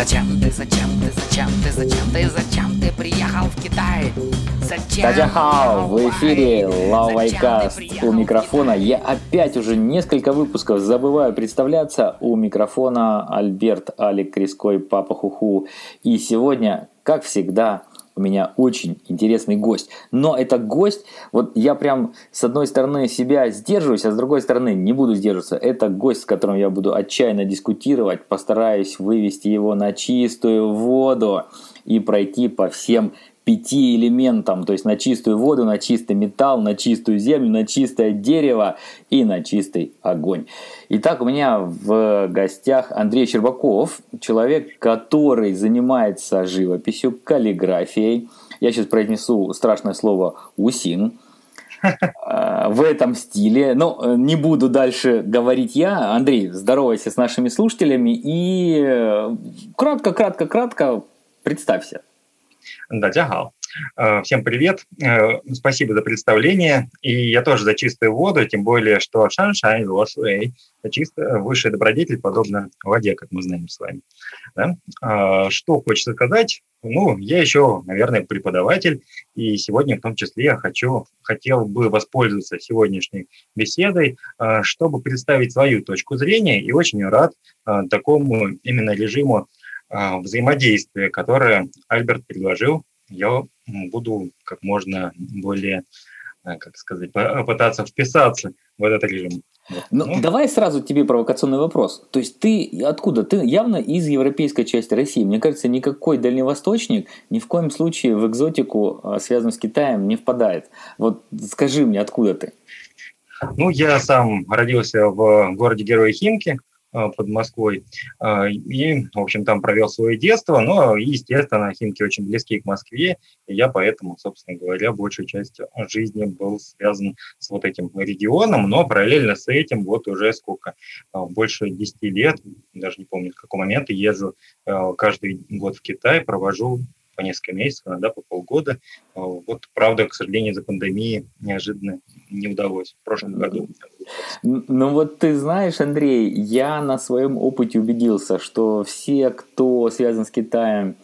[0.00, 4.10] Зачем ты, зачем ты, зачем ты, зачем ты, зачем ты приехал в Китай?
[4.62, 5.02] Зачем?
[5.02, 8.70] Таджахау, в эфире Лавайкаст у микрофона.
[8.70, 12.16] Я опять уже несколько выпусков забываю представляться.
[12.20, 15.66] У микрофона Альберт Алик Криской, Папа Хуху.
[16.02, 17.82] И сегодня, как всегда,
[18.20, 19.88] у меня очень интересный гость.
[20.12, 24.74] Но это гость, вот я прям с одной стороны себя сдерживаюсь, а с другой стороны
[24.74, 25.56] не буду сдерживаться.
[25.56, 31.44] Это гость, с которым я буду отчаянно дискутировать, постараюсь вывести его на чистую воду
[31.86, 33.12] и пройти по всем
[33.50, 38.12] пяти элементам, то есть на чистую воду, на чистый металл, на чистую землю, на чистое
[38.12, 38.76] дерево
[39.10, 40.46] и на чистый огонь.
[40.88, 48.28] Итак, у меня в гостях Андрей Щербаков, человек, который занимается живописью, каллиграфией.
[48.60, 51.18] Я сейчас произнесу страшное слово «усин»,
[51.82, 53.74] э, в этом стиле.
[53.74, 56.12] Но не буду дальше говорить я.
[56.12, 59.34] Андрей, здоровайся с нашими слушателями и
[59.76, 61.02] кратко, кратко, кратко
[61.42, 62.02] представься.
[62.90, 63.54] Дадяхал.
[63.96, 66.90] Э, всем привет, э, спасибо за представление.
[67.02, 72.20] И я тоже за чистую воду, тем более, что Шаншайн Лошуэй э,– чисто высший добродетель,
[72.20, 74.00] подобно воде, как мы знаем с вами.
[74.56, 75.50] Да?
[75.50, 76.62] Что хочется сказать?
[76.82, 79.02] Ну, я еще, наверное, преподаватель,
[79.36, 84.16] и сегодня в том числе я хочу, хотел бы воспользоваться сегодняшней беседой,
[84.62, 87.34] чтобы представить свою точку зрения, и очень рад
[87.90, 89.46] такому именно режиму
[89.90, 95.82] взаимодействия, которое Альберт предложил я буду как можно более,
[96.44, 99.42] э, как сказать, пытаться вписаться в этот режим.
[99.90, 102.08] Ну, ну, давай сразу тебе провокационный вопрос.
[102.10, 103.22] То есть ты откуда?
[103.24, 105.22] Ты явно из европейской части России.
[105.22, 110.16] Мне кажется, никакой дальневосточник ни в коем случае в экзотику, а, связанную с Китаем, не
[110.16, 110.70] впадает.
[110.98, 112.52] Вот скажи мне, откуда ты?
[113.56, 116.58] Ну, я сам родился в городе Герои Химки,
[116.92, 117.84] под Москвой.
[118.18, 123.16] А, и, в общем, там провел свое детство, но, естественно, Химки очень близки к Москве,
[123.46, 128.86] и я поэтому, собственно говоря, большую часть жизни был связан с вот этим регионом, но
[128.86, 130.74] параллельно с этим вот уже сколько,
[131.12, 132.36] а, больше 10 лет,
[132.74, 134.34] даже не помню, в какой момент, езжу
[134.96, 136.80] каждый год в Китай, провожу
[137.20, 138.78] по несколько месяцев, иногда по полгода.
[139.14, 142.00] А, вот, правда, к сожалению, за пандемии неожиданно
[142.30, 143.68] не удалось в прошлом году.
[144.42, 150.30] Ну вот ты знаешь, Андрей, я на своем опыте убедился, что все, кто связан с
[150.30, 150.96] Китаем,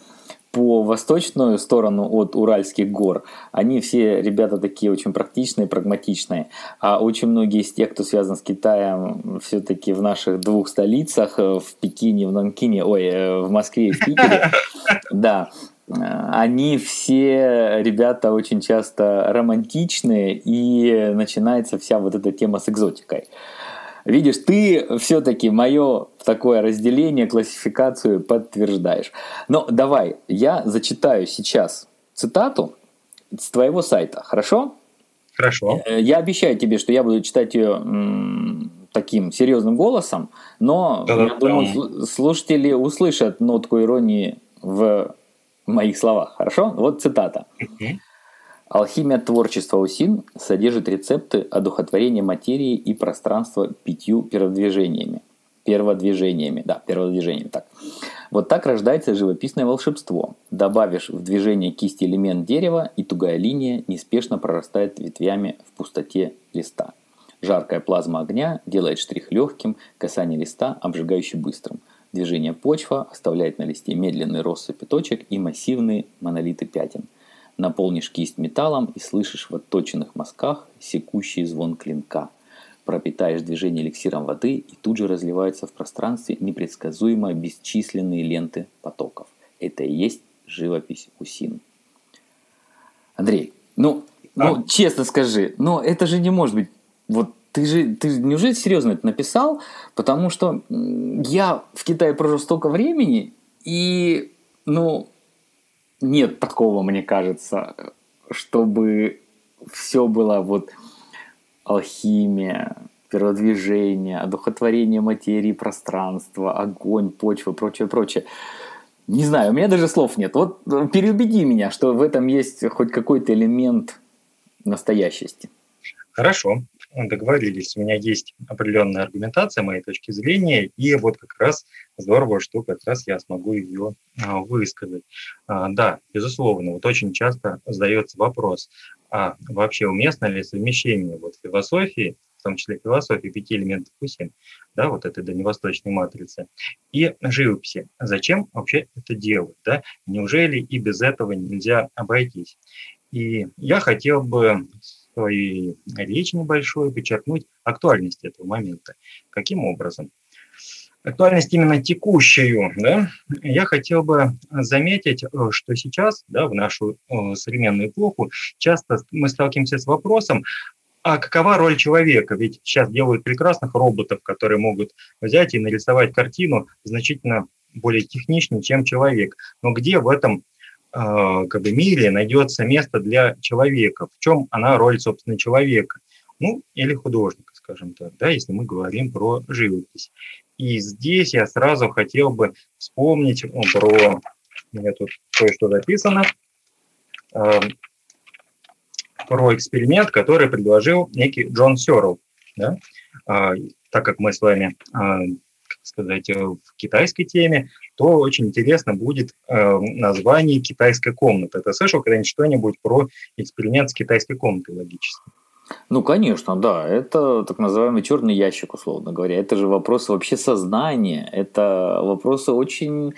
[0.52, 6.48] по восточную сторону от Уральских гор, они все ребята такие очень практичные, прагматичные.
[6.80, 11.74] А очень многие из тех, кто связан с Китаем, все-таки в наших двух столицах, в
[11.78, 14.50] Пекине, в Нанкине, ой, э, в Москве и в Питере,
[15.10, 15.50] да,
[15.88, 23.24] они все ребята очень часто романтичные, и начинается вся вот эта тема с экзотикой.
[24.04, 29.10] Видишь, ты все-таки мое такое разделение, классификацию подтверждаешь.
[29.48, 32.74] Но давай, я зачитаю сейчас цитату
[33.36, 34.76] с твоего сайта, хорошо?
[35.34, 35.82] Хорошо.
[35.84, 37.82] Э, я обещаю тебе, что я буду читать ее
[38.92, 40.30] таким серьезным голосом,
[40.60, 45.15] но да, я да, думаю, слушатели услышат нотку иронии в
[45.66, 46.34] моих словах.
[46.36, 46.70] Хорошо?
[46.70, 47.46] Вот цитата.
[48.68, 55.22] Алхимия творчества Усин содержит рецепты одухотворения материи и пространства пятью перводвижениями.
[55.64, 57.66] Перводвижениями, да, перводвижениями, так.
[58.30, 60.34] Вот так рождается живописное волшебство.
[60.50, 66.92] Добавишь в движение кисти элемент дерева, и тугая линия неспешно прорастает ветвями в пустоте листа.
[67.42, 71.80] Жаркая плазма огня делает штрих легким, касание листа обжигающе быстрым–
[72.16, 77.02] Движение почва оставляет на листе медленный россыпи точек и массивные монолиты пятен.
[77.58, 82.30] Наполнишь кисть металлом и слышишь в отточенных мазках секущий звон клинка.
[82.86, 89.26] Пропитаешь движение эликсиром воды и тут же разливаются в пространстве непредсказуемо бесчисленные ленты потоков.
[89.60, 91.60] Это и есть живопись Усин.
[93.16, 94.04] Андрей, ну,
[94.34, 96.70] ну честно скажи, но это же не может быть
[97.08, 99.62] вот ты же, ты неужели серьезно это написал?
[99.94, 103.32] Потому что я в Китае прожил столько времени,
[103.64, 104.34] и,
[104.66, 105.08] ну,
[106.02, 107.74] нет такого, мне кажется,
[108.30, 109.22] чтобы
[109.72, 110.68] все было вот
[111.64, 112.76] алхимия,
[113.08, 118.26] передвижение, одухотворение материи, пространства, огонь, почва, прочее, прочее.
[119.06, 120.34] Не знаю, у меня даже слов нет.
[120.34, 120.62] Вот
[120.92, 123.98] переубеди меня, что в этом есть хоть какой-то элемент
[124.66, 125.48] настоящести.
[126.12, 126.58] Хорошо
[126.96, 131.66] договорились, у меня есть определенная аргументация моей точки зрения, и вот как раз
[131.98, 135.02] здорово, что как раз я смогу ее а, высказать.
[135.46, 138.70] А, да, безусловно, вот очень часто задается вопрос,
[139.10, 144.32] а вообще уместно ли совмещение вот философии, в том числе философии пяти элементов Хусин,
[144.74, 146.46] да, вот этой дальневосточной матрицы,
[146.92, 147.88] и живописи.
[147.98, 149.56] Зачем вообще это делать?
[149.64, 149.82] Да?
[150.06, 152.56] Неужели и без этого нельзя обойтись?
[153.10, 154.66] И я хотел бы
[155.16, 158.94] своей речи небольшой подчеркнуть актуальность этого момента.
[159.30, 160.10] Каким образом?
[161.02, 163.08] актуальность именно текущую, да,
[163.40, 169.28] я хотел бы заметить, э, что сейчас, да, в нашу э, современную эпоху, часто мы
[169.28, 170.42] сталкиваемся с вопросом,
[171.04, 172.34] а какова роль человека?
[172.34, 174.90] Ведь сейчас делают прекрасных роботов, которые могут
[175.20, 179.36] взять и нарисовать картину значительно более техничнее, чем человек.
[179.62, 180.42] Но где в этом
[180.96, 184.06] как бы, мире найдется место для человека?
[184.06, 186.00] В чем она роль, собственно, человека?
[186.38, 190.10] Ну, или художника, скажем так, да, если мы говорим про живопись.
[190.58, 194.20] И здесь я сразу хотел бы вспомнить про,
[194.72, 196.24] у меня тут кое-что записано,
[197.34, 197.60] э,
[199.28, 202.20] про эксперимент, который предложил некий Джон Сёрл.
[202.56, 202.78] Да?
[203.28, 203.54] Э,
[203.90, 204.76] так как мы с вами,
[205.86, 211.60] сказать, в китайской теме, то очень интересно будет э, название китайской комнаты.
[211.60, 215.22] Ты слышал когда-нибудь что-нибудь про эксперимент с китайской комнатой логически?
[215.90, 216.86] Ну, конечно, да.
[216.86, 219.38] Это так называемый черный ящик, условно говоря.
[219.38, 221.28] Это же вопросы вообще сознания.
[221.32, 223.14] Это вопросы очень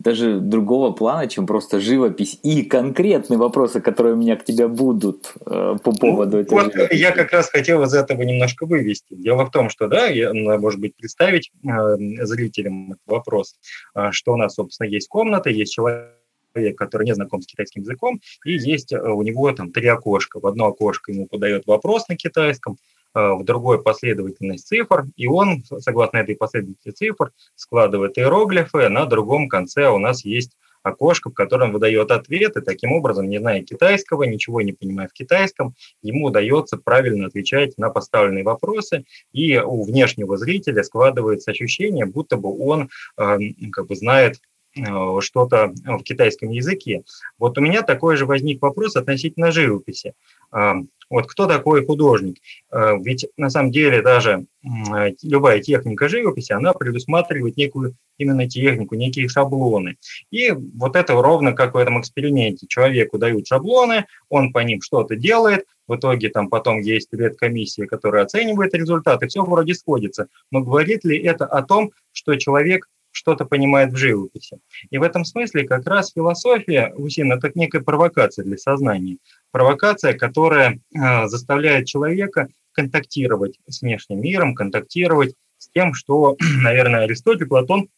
[0.00, 5.34] даже другого плана, чем просто живопись и конкретные вопросы, которые у меня к тебе будут
[5.44, 6.98] э, по поводу ну, этой Вот живописи.
[6.98, 9.14] я как раз хотел из этого немножко вывести.
[9.14, 13.56] Дело в том, что, да, я, может быть, представить э, зрителям этот вопрос,
[13.94, 16.14] э, что у нас, собственно, есть комната, есть человек,
[16.54, 20.40] человек, который не знаком с китайским языком, и есть э, у него там три окошка.
[20.40, 22.78] В одно окошко ему подает вопрос на китайском,
[23.14, 29.88] в другое последовательность цифр, и он, согласно этой последовательности цифр, складывает иероглифы, на другом конце
[29.88, 34.62] у нас есть окошко, в котором выдает ответ, и таким образом, не зная китайского, ничего
[34.62, 40.82] не понимая в китайском, ему удается правильно отвечать на поставленные вопросы, и у внешнего зрителя
[40.82, 43.38] складывается ощущение, будто бы он э,
[43.72, 44.49] как бы знает Э,
[45.20, 47.02] что-то в китайском языке.
[47.38, 50.14] Вот у меня такой же возник вопрос относительно живописи.
[50.52, 50.76] А,
[51.08, 52.38] вот кто такой художник?
[52.70, 54.46] А, ведь на самом деле даже
[55.22, 59.96] любая техника живописи, она предусматривает некую именно технику, некие шаблоны.
[60.30, 62.66] И вот это ровно как в этом эксперименте.
[62.68, 68.24] Человеку дают шаблоны, он по ним что-то делает, в итоге там потом есть редкомиссия, которая
[68.24, 70.28] оценивает результаты, все вроде сходится.
[70.52, 74.58] Но говорит ли это о том, что человек что-то понимает в живописи.
[74.90, 79.18] И в этом смысле как раз философия, Усин, это некая провокация для сознания.
[79.50, 87.46] Провокация, которая э, заставляет человека контактировать с внешним миром, контактировать с тем, что, наверное, Аристотель,
[87.46, 87.88] Платон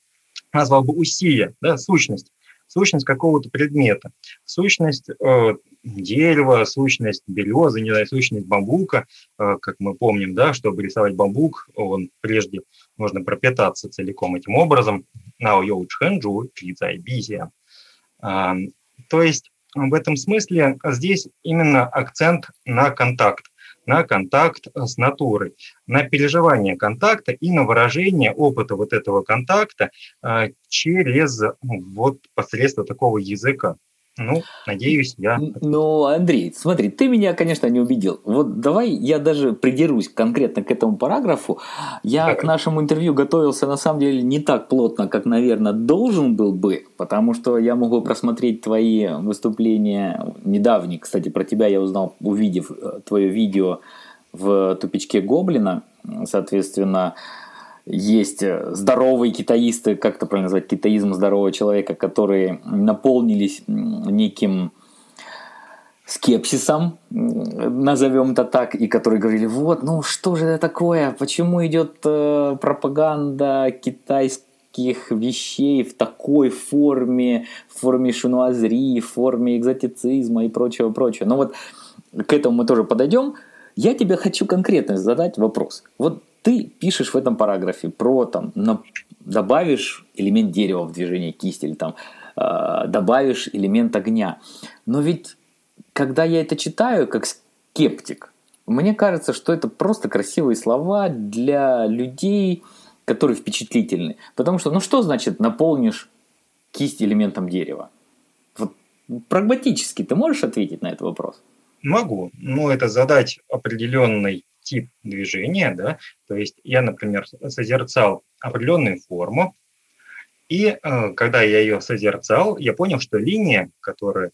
[0.53, 2.32] назвал бы усия, да, сущность
[2.73, 4.13] сущность какого-то предмета,
[4.47, 5.55] сущность э,
[5.85, 9.07] дерева, сущность березы, не знаю, сущность бамбука,
[9.39, 12.61] э, как мы помним, да, чтобы рисовать бамбук, он прежде
[12.97, 15.05] нужно пропитаться целиком этим образом.
[15.43, 16.49] Now you чхэнджу,
[18.21, 23.47] То есть в этом смысле здесь именно акцент на контакт,
[23.87, 25.55] на контакт с натурой,
[25.87, 29.91] на переживание контакта и на выражение опыта вот этого контакта
[30.23, 33.77] э, через вот посредство такого языка.
[34.27, 35.39] Ну, надеюсь, я...
[35.61, 38.21] Ну, Андрей, смотри, ты меня, конечно, не убедил.
[38.25, 41.59] Вот давай я даже придерусь конкретно к этому параграфу.
[42.03, 42.37] Я давай.
[42.37, 46.85] к нашему интервью готовился, на самом деле, не так плотно, как, наверное, должен был бы,
[46.97, 50.99] потому что я могу просмотреть твои выступления недавние.
[50.99, 53.81] Кстати, про тебя я узнал, увидев э, твое видео
[54.33, 55.83] в «Тупичке Гоблина».
[56.25, 57.15] Соответственно,
[57.87, 64.73] есть э, здоровые китаисты, как это правильно назвать, китаизм здорового человека, которые наполнились неким
[66.05, 71.97] скепсисом, назовем это так, и которые говорили, вот, ну что же это такое, почему идет
[72.05, 80.91] э, пропаганда китайских вещей в такой форме, в форме шинуазри, в форме экзотицизма и прочего,
[80.91, 81.27] прочего.
[81.27, 81.55] Но вот
[82.27, 83.35] к этому мы тоже подойдем.
[83.75, 85.83] Я тебе хочу конкретно задать вопрос.
[85.99, 88.83] Вот ты пишешь в этом параграфе про там, на,
[89.21, 91.95] добавишь элемент дерева в движение кисти или там
[92.37, 94.41] э, добавишь элемент огня.
[94.87, 95.37] Но ведь
[95.93, 98.33] когда я это читаю как скептик,
[98.67, 102.63] мне кажется, что это просто красивые слова для людей,
[103.05, 104.17] которые впечатлительны.
[104.37, 106.09] Потому что, ну что значит наполнишь
[106.71, 107.91] кисть элементом дерева?
[108.57, 108.73] Вот
[109.29, 111.43] прагматически ты можешь ответить на этот вопрос?
[111.83, 112.31] Могу.
[112.35, 119.55] Ну, это задать определенный тип движения, да, то есть я, например, созерцал определенную форму,
[120.49, 124.33] и э, когда я ее созерцал, я понял, что линия, которая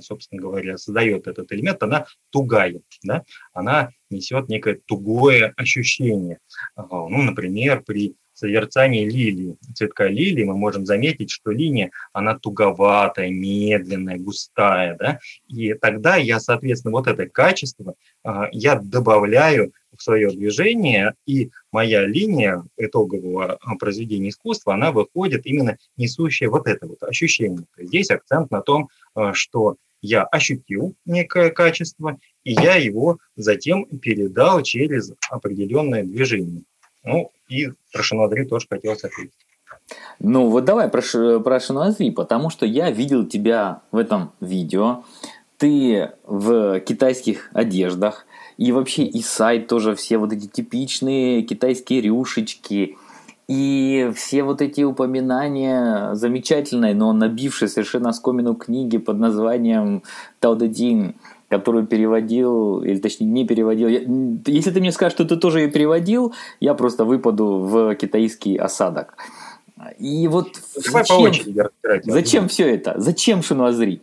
[0.00, 3.24] собственно говоря, создает этот элемент, она тугая, да?
[3.52, 6.38] она несет некое тугое ощущение.
[6.76, 14.18] Ну, например, при созерцании лилии, цветка лилии, мы можем заметить, что линия, она туговатая, медленная,
[14.18, 15.18] густая, да,
[15.48, 17.94] и тогда я, соответственно, вот это качество
[18.24, 25.46] а, я добавляю в свое движение, и моя линия итогового а, произведения искусства, она выходит
[25.46, 27.64] именно несущая вот это вот ощущение.
[27.76, 34.62] Здесь акцент на том, а, что я ощутил некое качество, и я его затем передал
[34.62, 36.62] через определенное движение.
[37.04, 39.34] Ну, и про Шинуазри тоже хотелось ответить.
[40.18, 41.02] Ну, вот давай про,
[41.40, 45.04] про Шинуазри, потому что я видел тебя в этом видео.
[45.56, 48.26] Ты в китайских одеждах,
[48.56, 52.96] и вообще и сайт тоже, все вот эти типичные китайские рюшечки,
[53.48, 60.02] и все вот эти упоминания замечательной, но набившей совершенно скомину книги под названием
[60.38, 61.16] Тао Дин
[61.50, 63.88] которую переводил, или точнее не переводил.
[64.46, 69.16] Если ты мне скажешь, что ты тоже ее переводил, я просто выпаду в китайский осадок.
[69.98, 71.70] И вот Давай зачем,
[72.04, 72.94] зачем все это?
[72.98, 74.00] Зачем Шинуазри?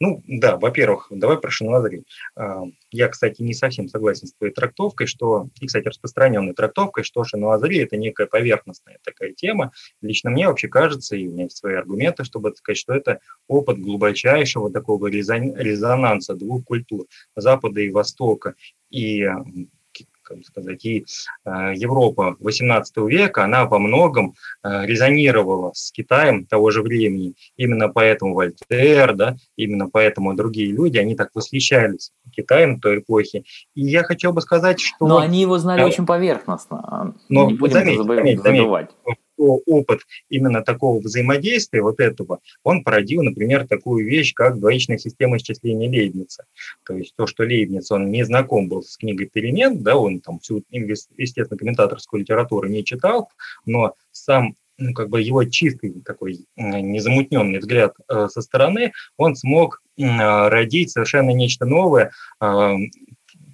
[0.00, 2.04] Ну, да, во-первых, давай про Шинуазри.
[2.36, 2.62] А,
[2.92, 7.78] я, кстати, не совсем согласен с твоей трактовкой, что, и, кстати, распространенной трактовкой, что Шинуазри–
[7.80, 9.72] это некая поверхностная такая тема.
[10.00, 13.78] Лично мне вообще кажется, и у меня есть свои аргументы, чтобы сказать, что это опыт
[13.78, 18.54] глубочайшего такого резонанса двух культур– Запада и Востока.
[18.90, 19.28] И
[20.28, 21.06] как сказать, и
[21.44, 27.34] э, Европа XVIII века, она во многом э, резонировала с Китаем того же времени.
[27.56, 33.44] Именно поэтому Вольтер, да, именно поэтому другие люди, они так восхищались Китаем той эпохи.
[33.74, 35.06] И я хотел бы сказать, что...
[35.06, 37.14] Но они его знали очень поверхностно.
[37.28, 38.90] Но, не будем заметь, заметь, забывать.
[39.04, 45.36] Заметь, опыт именно такого взаимодействия вот этого, он породил, например, такую вещь, как двоичная система
[45.36, 46.44] исчисления Лейбница.
[46.84, 50.38] То есть то, что Лейбниц, он не знаком был с книгой «Перемен», да, он там
[50.40, 53.30] всю, естественно, комментаторскую литературу не читал,
[53.64, 59.82] но сам ну, как бы его чистый такой незамутненный взгляд э, со стороны, он смог
[59.96, 60.04] э,
[60.48, 62.74] родить совершенно нечто новое, э,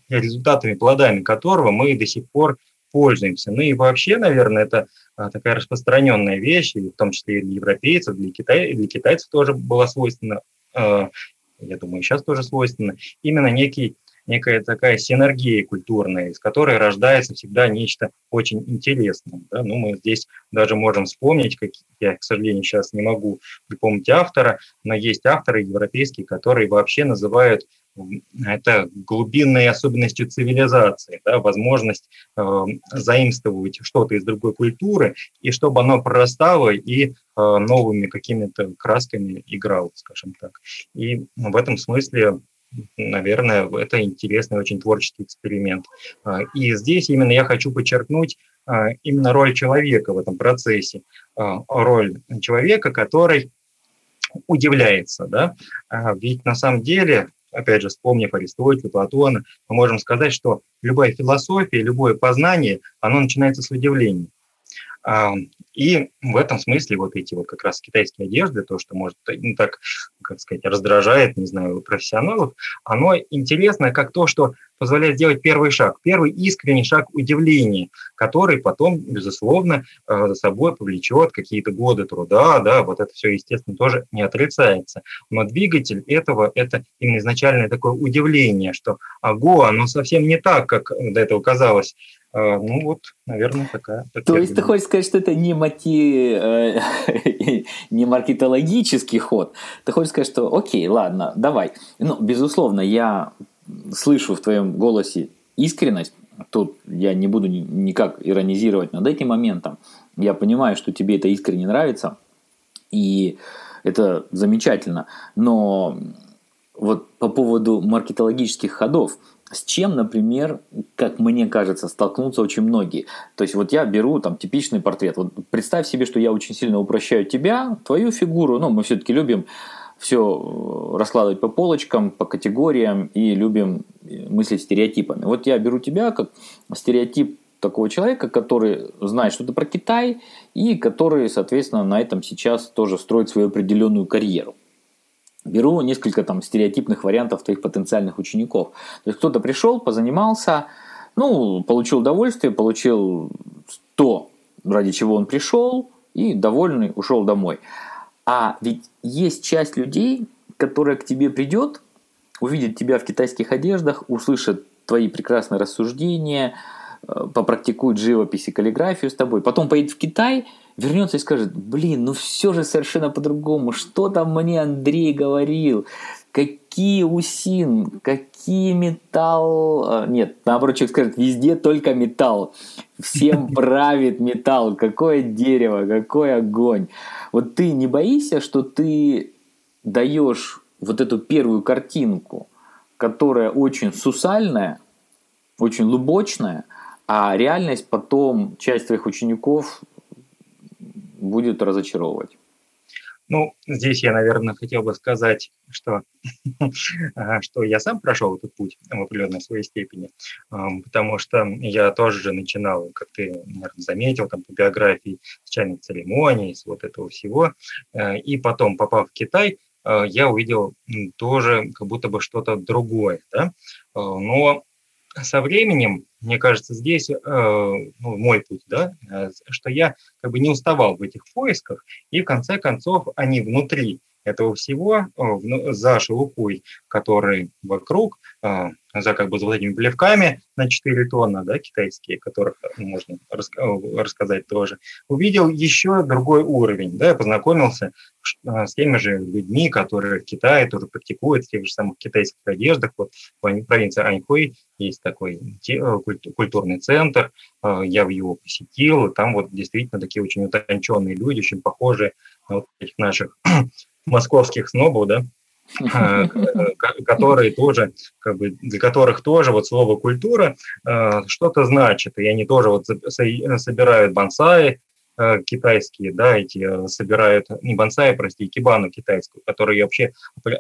[0.09, 2.59] результатами, плодами которого мы до сих пор
[2.95, 3.51] пользуемся.
[3.51, 4.87] Ну и вообще, наверное, это
[5.17, 9.29] а, такая распространенная вещь, и в том числе и для европейцев, для, Китай, для китайцев
[9.31, 11.11] тоже была свойственна, а,
[11.59, 13.97] я думаю, сейчас тоже свойственно, именно некий
[14.27, 19.41] некая такая синергия культурная, из которой рождается всегда нечто очень интересное.
[19.51, 19.65] Да?
[19.65, 21.71] Ну, мы здесь даже можем вспомнить, как
[22.01, 27.67] я, к сожалению, сейчас не могу припомнить автора, но есть авторы европейские, которые вообще называют
[28.45, 36.03] это глубинные особенности цивилизации, да, возможность э, заимствовать что-то из другой культуры, и чтобы оно
[36.03, 40.61] прорастало и э, новыми какими-то красками играло, скажем так.
[40.95, 42.41] И в этом смысле
[42.97, 45.87] наверное, это интересный, очень творческий эксперимент.
[46.25, 48.37] А, и здесь именно я хочу подчеркнуть
[48.67, 51.03] а, именно роль человека в этом процессе,
[51.37, 53.51] а, роль человека, который
[54.49, 55.55] удивляется, да,
[56.17, 61.83] ведь на самом деле опять же, вспомнив Аристотеля, Платона, мы можем сказать, что любая философия,
[61.83, 64.29] любое познание, оно начинается с удивления.
[65.75, 69.55] И в этом смысле вот эти вот как раз китайские одежды, то, что может ну,
[69.55, 69.79] так,
[70.23, 72.55] как сказать, раздражает, не знаю, профессионалов,
[72.85, 78.99] оно интересно как то, что позволяет сделать первый шаг, первый искренний шаг удивления, который потом,
[78.99, 84.23] безусловно, э, за собой повлечет какие-то годы труда, да, вот это все, естественно, тоже не
[84.23, 85.03] отрицается.
[85.31, 90.91] Но двигатель этого– это именно изначальное такое удивление, что, ого, оно совсем не так, как
[90.99, 91.95] до этого казалось.
[92.35, 94.07] Э, ну вот, наверное, такая.
[94.27, 96.35] То есть ты хочешь сказать, что это не, мати...
[96.35, 96.81] Э,
[97.91, 99.55] не маркетологический ход?
[99.85, 101.73] Ты хочешь сказать, что окей, ладно, давай.
[102.01, 103.33] Ну, безусловно, я
[103.93, 106.13] слышу в твоем голосе искренность.
[106.51, 109.79] Тут я не буду никак иронизировать над этим моментом.
[110.17, 112.17] Я понимаю, что тебе это искренне нравится.
[112.91, 113.39] И
[113.85, 115.07] это замечательно.
[115.37, 115.97] Но
[116.75, 119.19] вот по поводу маркетологических ходов–
[119.55, 120.61] с чем, например,
[120.97, 123.07] как мне кажется, столкнутся очень многие.
[123.37, 125.17] То есть вот я беру там типичный портрет.
[125.17, 128.59] Вот представь себе, что я очень сильно упрощаю тебя, твою фигуру.
[128.59, 129.47] Ну, мы все-таки любим
[129.99, 135.25] все э, раскладывать по полочкам, по категориям и любим э, мыслить стереотипами.
[135.25, 136.31] Вот я беру тебя как
[136.75, 140.21] стереотип такого человека, который знает что-то про Китай
[140.53, 144.55] и который, соответственно, на этом сейчас тоже строит свою определенную карьеру
[145.45, 148.69] беру несколько там стереотипных вариантов твоих потенциальных учеников.
[149.05, 150.67] То есть кто-то пришел, позанимался,
[151.17, 153.31] ну, получил удовольствие, получил
[153.95, 154.31] то,
[154.65, 157.61] ради чего он пришел, и довольный ушел домой.
[158.27, 161.83] А ведь есть часть людей, которая к тебе придет,
[162.41, 166.55] увидит тебя в китайских одеждах, услышит твои прекрасные рассуждения,
[167.07, 172.05] э, попрактикует живопись и каллиграфию с тобой, потом поедет в Китай, вернется и скажет, блин,
[172.05, 175.87] ну все же совершенно по-другому, что там мне Андрей говорил,
[176.33, 182.55] какие усин, какие металл, а, нет, наоборот, человек скажет, везде только металл,
[183.01, 186.89] всем правит металл, какое дерево, какой огонь.
[187.31, 189.33] Вот ты не боишься, что ты
[189.85, 192.49] даешь вот эту первую картинку,
[192.97, 194.81] которая очень сусальная,
[195.59, 196.65] очень лубочная,
[197.07, 199.83] а реальность потом часть твоих учеников
[201.19, 202.37] будет разочаровывать.
[203.29, 206.03] Ну, здесь я, наверное, хотел бы сказать, что,
[207.41, 210.11] что я сам прошел этот путь в определенной своей степени,
[210.51, 216.55] потому что я тоже начинал, как ты, наверное, заметил, там, по биографии, с чайных церемоний,
[216.55, 217.55] с вот этого всего,
[217.95, 220.75] э, и потом, попав в Китай, э, я увидел
[221.17, 223.51] тоже как будто бы что-то другое, да, э,
[223.95, 224.65] но
[225.23, 230.41] со временем, мне кажется, здесь э, ну, мой путь, да, э, что я как бы
[230.41, 236.01] не уставал в этих поисках, и в конце концов они внутри этого всего, э, за
[236.01, 241.59] шелухой, который вокруг, э, за как бы за вот этими плевками на 4 тонны, да,
[241.59, 244.79] китайские, которых можно рас- рассказать тоже,
[245.09, 247.93] увидел еще другой уровень, да, я познакомился
[248.45, 252.93] с теми же людьми, которые в Китае тоже практикуют в тех же самых китайских одеждах,
[252.97, 253.11] вот
[253.43, 255.41] в провинции Аньхуй есть такой
[256.37, 261.61] культурный центр, я в его посетил, и там вот действительно такие очень утонченные люди, очень
[261.61, 262.13] похожие
[262.49, 263.37] на вот этих наших
[264.07, 265.25] московских снобов, да,
[265.95, 266.29] а,
[267.07, 272.45] которые тоже, как бы, для которых тоже вот слово культура а, что-то значит, и они
[272.45, 274.81] тоже вот собирают бонсаи,
[275.17, 280.13] а, китайские, да, эти собирают, не бонсаи, прости, кибану китайскую, которые я вообще,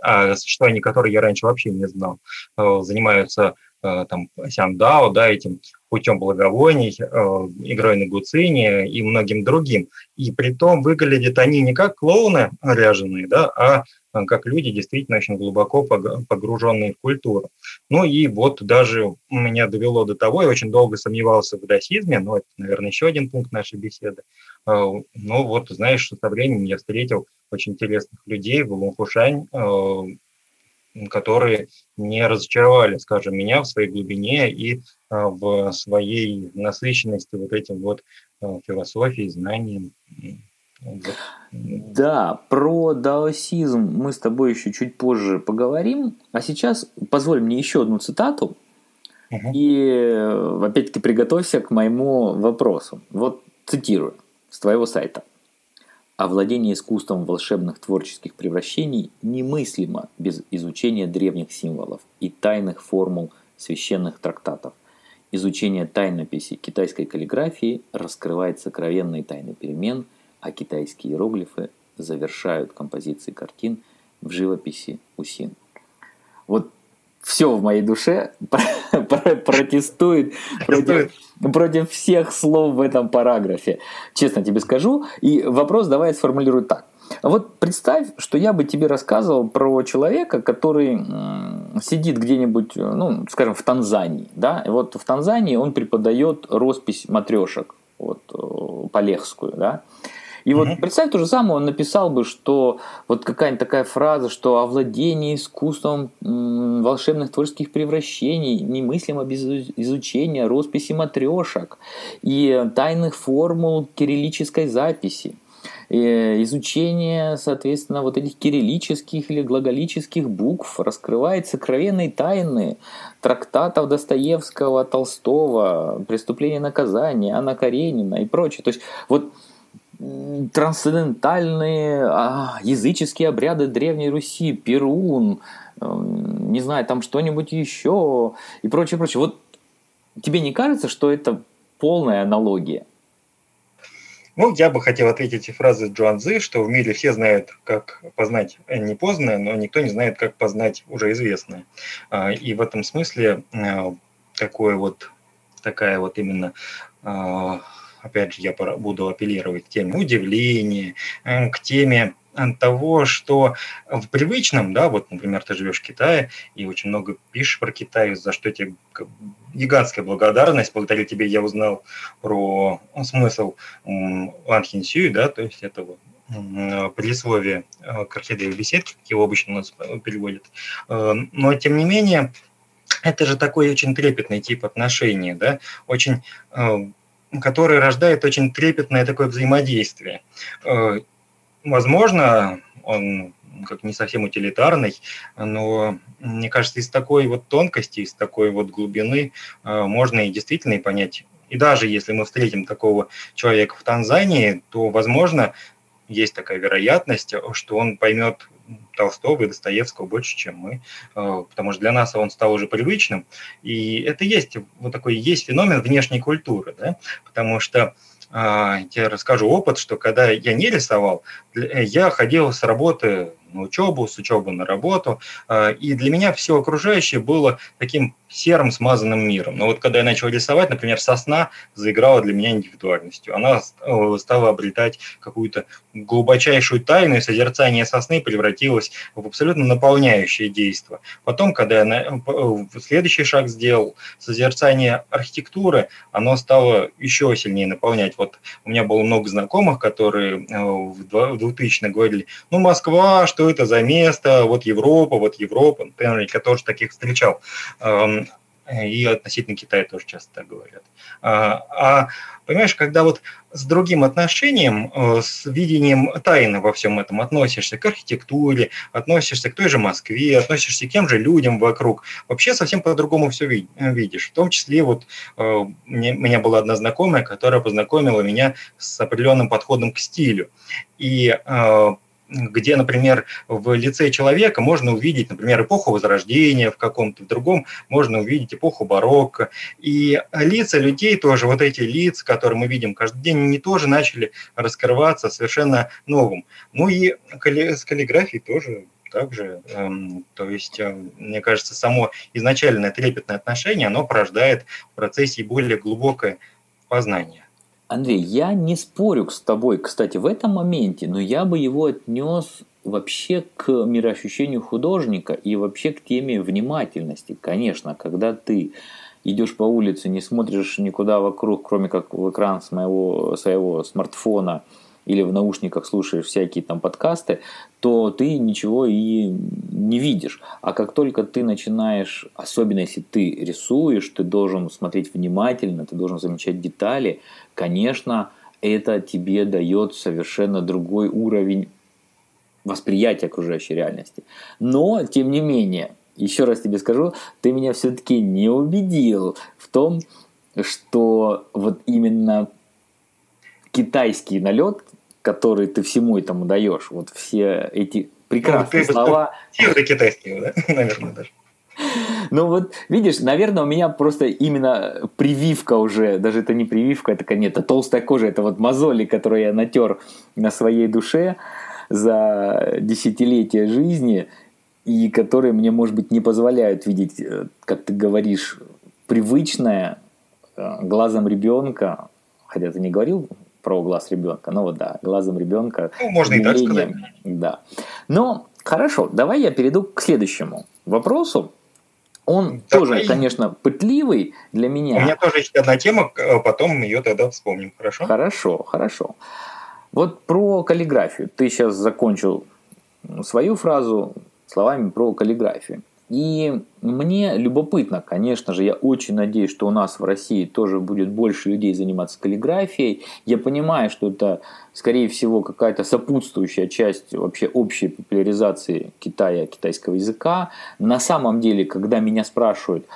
[0.02, 2.18] а существование которой я раньше вообще не знал,
[2.56, 5.60] занимаются там сяндао, да, этим
[5.94, 9.90] путем благовоний, игрой на гуцине и многим другим.
[10.16, 13.84] И при том выглядят они не как клоуны ряженые, да, а
[14.26, 17.50] как люди, действительно очень глубоко погруженные в культуру.
[17.90, 22.38] Ну и вот даже меня довело до того, я очень долго сомневался в даосизме, но
[22.38, 24.22] это, наверное, еще один пункт нашей беседы.
[24.66, 30.02] А, ну вот, знаешь, со временем я встретил очень интересных людей в Лунхушань, а,
[31.10, 37.80] которые не разочаровали, скажем, меня в своей глубине и а, в своей насыщенности вот этим
[37.80, 38.02] вот
[38.66, 39.92] философией, знанием.
[41.52, 46.16] Да, про даосизм мы с тобой еще чуть позже поговорим.
[46.32, 48.56] А сейчас позволь мне еще одну цитату.
[49.30, 49.52] Угу.
[49.54, 50.10] И
[50.62, 53.00] опять-таки приготовься к моему вопросу.
[53.10, 54.14] Вот цитирую
[54.50, 55.22] с твоего сайта.
[56.16, 64.72] Овладение искусством волшебных творческих превращений немыслимо без изучения древних символов и тайных формул священных трактатов.
[65.32, 70.06] Изучение тайнописи китайской каллиграфии раскрывает сокровенные тайны перемен–
[70.44, 73.82] а китайские иероглифы завершают композиции картин
[74.20, 75.52] в живописи Усин.
[76.46, 76.70] Вот
[77.24, 78.32] все в моей душе
[78.90, 80.34] протестует
[80.66, 81.12] против,
[81.52, 83.78] против всех слов в этом параграфе.
[84.12, 85.04] Честно тебе скажу.
[85.20, 86.84] И вопрос давай сформулирую так.
[87.22, 90.98] Вот представь, что я бы тебе рассказывал про человека, который
[91.82, 97.74] сидит где-нибудь, ну, скажем, в Танзании, да, и вот в Танзании он преподает роспись матрешек,
[97.98, 99.82] вот, э, полехскую, да,
[100.44, 102.78] и вот mm представь то же самое, он написал бы, что
[103.08, 109.42] вот какая-нибудь такая фраза, что овладение искусством волшебных творческих превращений немыслимо без
[109.76, 111.78] изучения росписи матрешек
[112.22, 115.36] и тайных формул кириллической записи
[115.88, 122.78] изучение, соответственно, вот этих кириллических или глаголических букв раскрывает сокровенные тайны
[123.20, 128.62] трактатов Достоевского, Толстого, «Преступление и наказание», Анна Каренина и прочее.
[128.62, 129.32] То есть вот
[130.52, 135.40] трансцендентальные а, языческие обряды Древней Руси, Перун,
[135.80, 139.20] э, не знаю, там что-нибудь еще и прочее, прочее.
[139.20, 139.40] Вот
[140.22, 141.40] тебе не кажется, что это
[141.78, 142.84] полная аналогия?
[144.36, 148.58] Ну, я бы хотел ответить фразы Джоан Цзы, что в мире все знают, как познать
[148.68, 151.64] непознанное, но никто не знает, как познать уже известное.
[152.10, 153.92] А, и в этом смысле э,
[154.34, 155.10] такое вот,
[155.62, 156.52] такая вот именно
[157.04, 157.60] а,
[158.04, 163.54] опять же, я буду апеллировать к теме удивления, э, к теме э, того, что
[163.90, 168.14] в привычном, да, вот, например, ты живешь в Китае и очень много пишешь про Китай,
[168.14, 168.74] за что тебе
[169.54, 171.82] гигантская благодарность, благодаря тебе я узнал
[172.20, 179.52] про смысл Ван Хинсю, да, то есть этого предисловие к орхидеевой беседке, как его обычно
[179.52, 180.44] у нас переводят.
[180.88, 182.32] Но, тем не менее,
[183.02, 186.22] это же такой очень трепетный тип отношений, да, очень,
[187.40, 190.22] который рождает очень трепетное такое взаимодействие.
[191.64, 193.34] Возможно, он
[193.66, 194.94] как не совсем утилитарный,
[195.36, 201.24] но мне кажется, из такой вот тонкости, из такой вот глубины можно и действительно понять
[201.54, 205.54] и даже если мы встретим такого человека в Танзании, то, возможно,
[206.08, 208.48] есть такая вероятность, что он поймет
[208.96, 210.80] Толстого и Достоевского больше, чем мы,
[211.14, 213.26] э, потому что для нас он стал уже привычным.
[213.62, 216.96] И это есть вот такой есть феномен внешней культуры, да?
[217.24, 217.94] потому что
[218.30, 221.22] а, я расскажу опыт, что когда я не рисовал,
[221.54, 226.58] я ходил с работы на учебу, с учебы на работу, а, и для меня все
[226.58, 229.56] окружающее было таким серым смазанным миром.
[229.56, 233.34] Но вот когда я начал рисовать, например, сосна заиграла для меня индивидуальностью.
[233.34, 240.98] Она э, стала обретать какую-то глубочайшую тайну, и созерцание сосны превратилось в абсолютно наполняющее действие.
[241.22, 248.14] Потом, когда я э, следующий шаг сделал, созерцание архитектуры, оно стало еще сильнее наполнять.
[248.18, 253.66] Вот у меня было много знакомых, которые э, в 2000-х говорили, ну, Москва, что это
[253.66, 255.86] за место, вот Европа, вот Европа.
[255.98, 257.40] Я тоже таких встречал.
[257.80, 258.28] Эм,
[258.72, 260.82] и относительно Китая тоже часто так говорят.
[261.20, 262.08] А, а
[262.46, 263.20] понимаешь, когда вот
[263.52, 269.54] с другим отношением, э, с видением тайны во всем этом относишься к архитектуре, относишься к
[269.54, 274.30] той же Москве, относишься к тем же людям вокруг, вообще совсем по-другому все видишь.
[274.30, 279.50] В том числе вот э, у меня была одна знакомая, которая познакомила меня с определенным
[279.50, 280.50] подходом к стилю.
[280.96, 281.94] И э,
[282.28, 288.54] где, например, в лице человека можно увидеть, например, эпоху Возрождения, в каком-то другом можно увидеть
[288.54, 289.50] эпоху барокко.
[289.78, 294.32] И лица людей тоже, вот эти лица, которые мы видим каждый день, они тоже начали
[294.56, 296.44] раскрываться совершенно новым.
[296.72, 299.62] Ну и с каллиграфией тоже также.
[299.68, 305.78] Эм, то есть, э, мне кажется, само изначальное трепетное отношение, оно порождает в процессе более
[305.78, 306.38] глубокое
[306.88, 307.43] познание.
[307.86, 312.60] Андрей, я не спорю с тобой, кстати, в этом моменте, но я бы его отнес
[312.82, 317.36] вообще к мироощущению художника и вообще к теме внимательности.
[317.38, 318.72] Конечно, когда ты
[319.22, 324.62] идешь по улице, не смотришь никуда вокруг, кроме как в экран с моего, своего смартфона–
[325.06, 327.40] или в наушниках слушаешь всякие там подкасты,
[327.80, 329.26] то ты ничего и
[329.70, 330.40] не видишь.
[330.62, 336.18] А как только ты начинаешь, особенно если ты рисуешь, ты должен смотреть внимательно, ты должен
[336.18, 337.20] замечать детали,
[337.54, 341.68] конечно, это тебе дает совершенно другой уровень
[342.64, 344.24] восприятия окружающей реальности.
[344.58, 350.00] Но, тем не менее, еще раз тебе скажу, ты меня все-таки не убедил в том,
[350.60, 352.48] что вот именно
[353.72, 354.82] китайский налет
[355.24, 356.90] который ты всему этому даешь.
[356.90, 359.34] Вот все эти прекрасные ну, ты слова.
[359.52, 361.30] Тихо китайские, да, наверное, даже.
[362.34, 367.32] Ну вот, видишь, наверное, у меня просто именно прививка уже, даже это не прививка, это
[367.32, 370.00] это толстая кожа, это вот мозоли, которые я натер
[370.34, 371.36] на своей душе
[371.90, 374.26] за десятилетия жизни,
[374.84, 378.58] и которые мне, может быть, не позволяют видеть, э, как ты говоришь,
[379.06, 379.98] привычное
[380.56, 382.08] э, глазом ребенка,
[382.48, 383.28] хотя ты не говорил
[383.62, 384.50] про глаз ребенка.
[384.50, 385.92] Ну вот да, глазом ребенка.
[386.02, 386.90] Ну, можно и так сказать.
[387.22, 387.60] Да.
[388.08, 391.52] Но хорошо, давай я перейду к следующему вопросу.
[392.26, 392.88] Он давай.
[392.88, 394.96] тоже, конечно, пытливый для меня.
[394.96, 396.10] У меня тоже есть одна тема,
[396.42, 398.06] потом ее тогда вспомним, хорошо?
[398.06, 399.16] Хорошо, хорошо.
[399.92, 401.28] Вот про каллиграфию.
[401.28, 402.46] Ты сейчас закончил
[403.22, 404.14] свою фразу
[404.46, 405.82] словами про каллиграфию.
[406.14, 411.10] И мне любопытно, конечно же, я очень надеюсь, что у нас в России тоже будет
[411.10, 413.02] больше людей заниматься каллиграфией.
[413.26, 414.40] Я понимаю, что это,
[414.72, 420.50] скорее всего, какая-то сопутствующая часть вообще общей популяризации Китая, китайского языка.
[420.78, 422.86] На самом деле, когда меня спрашивают,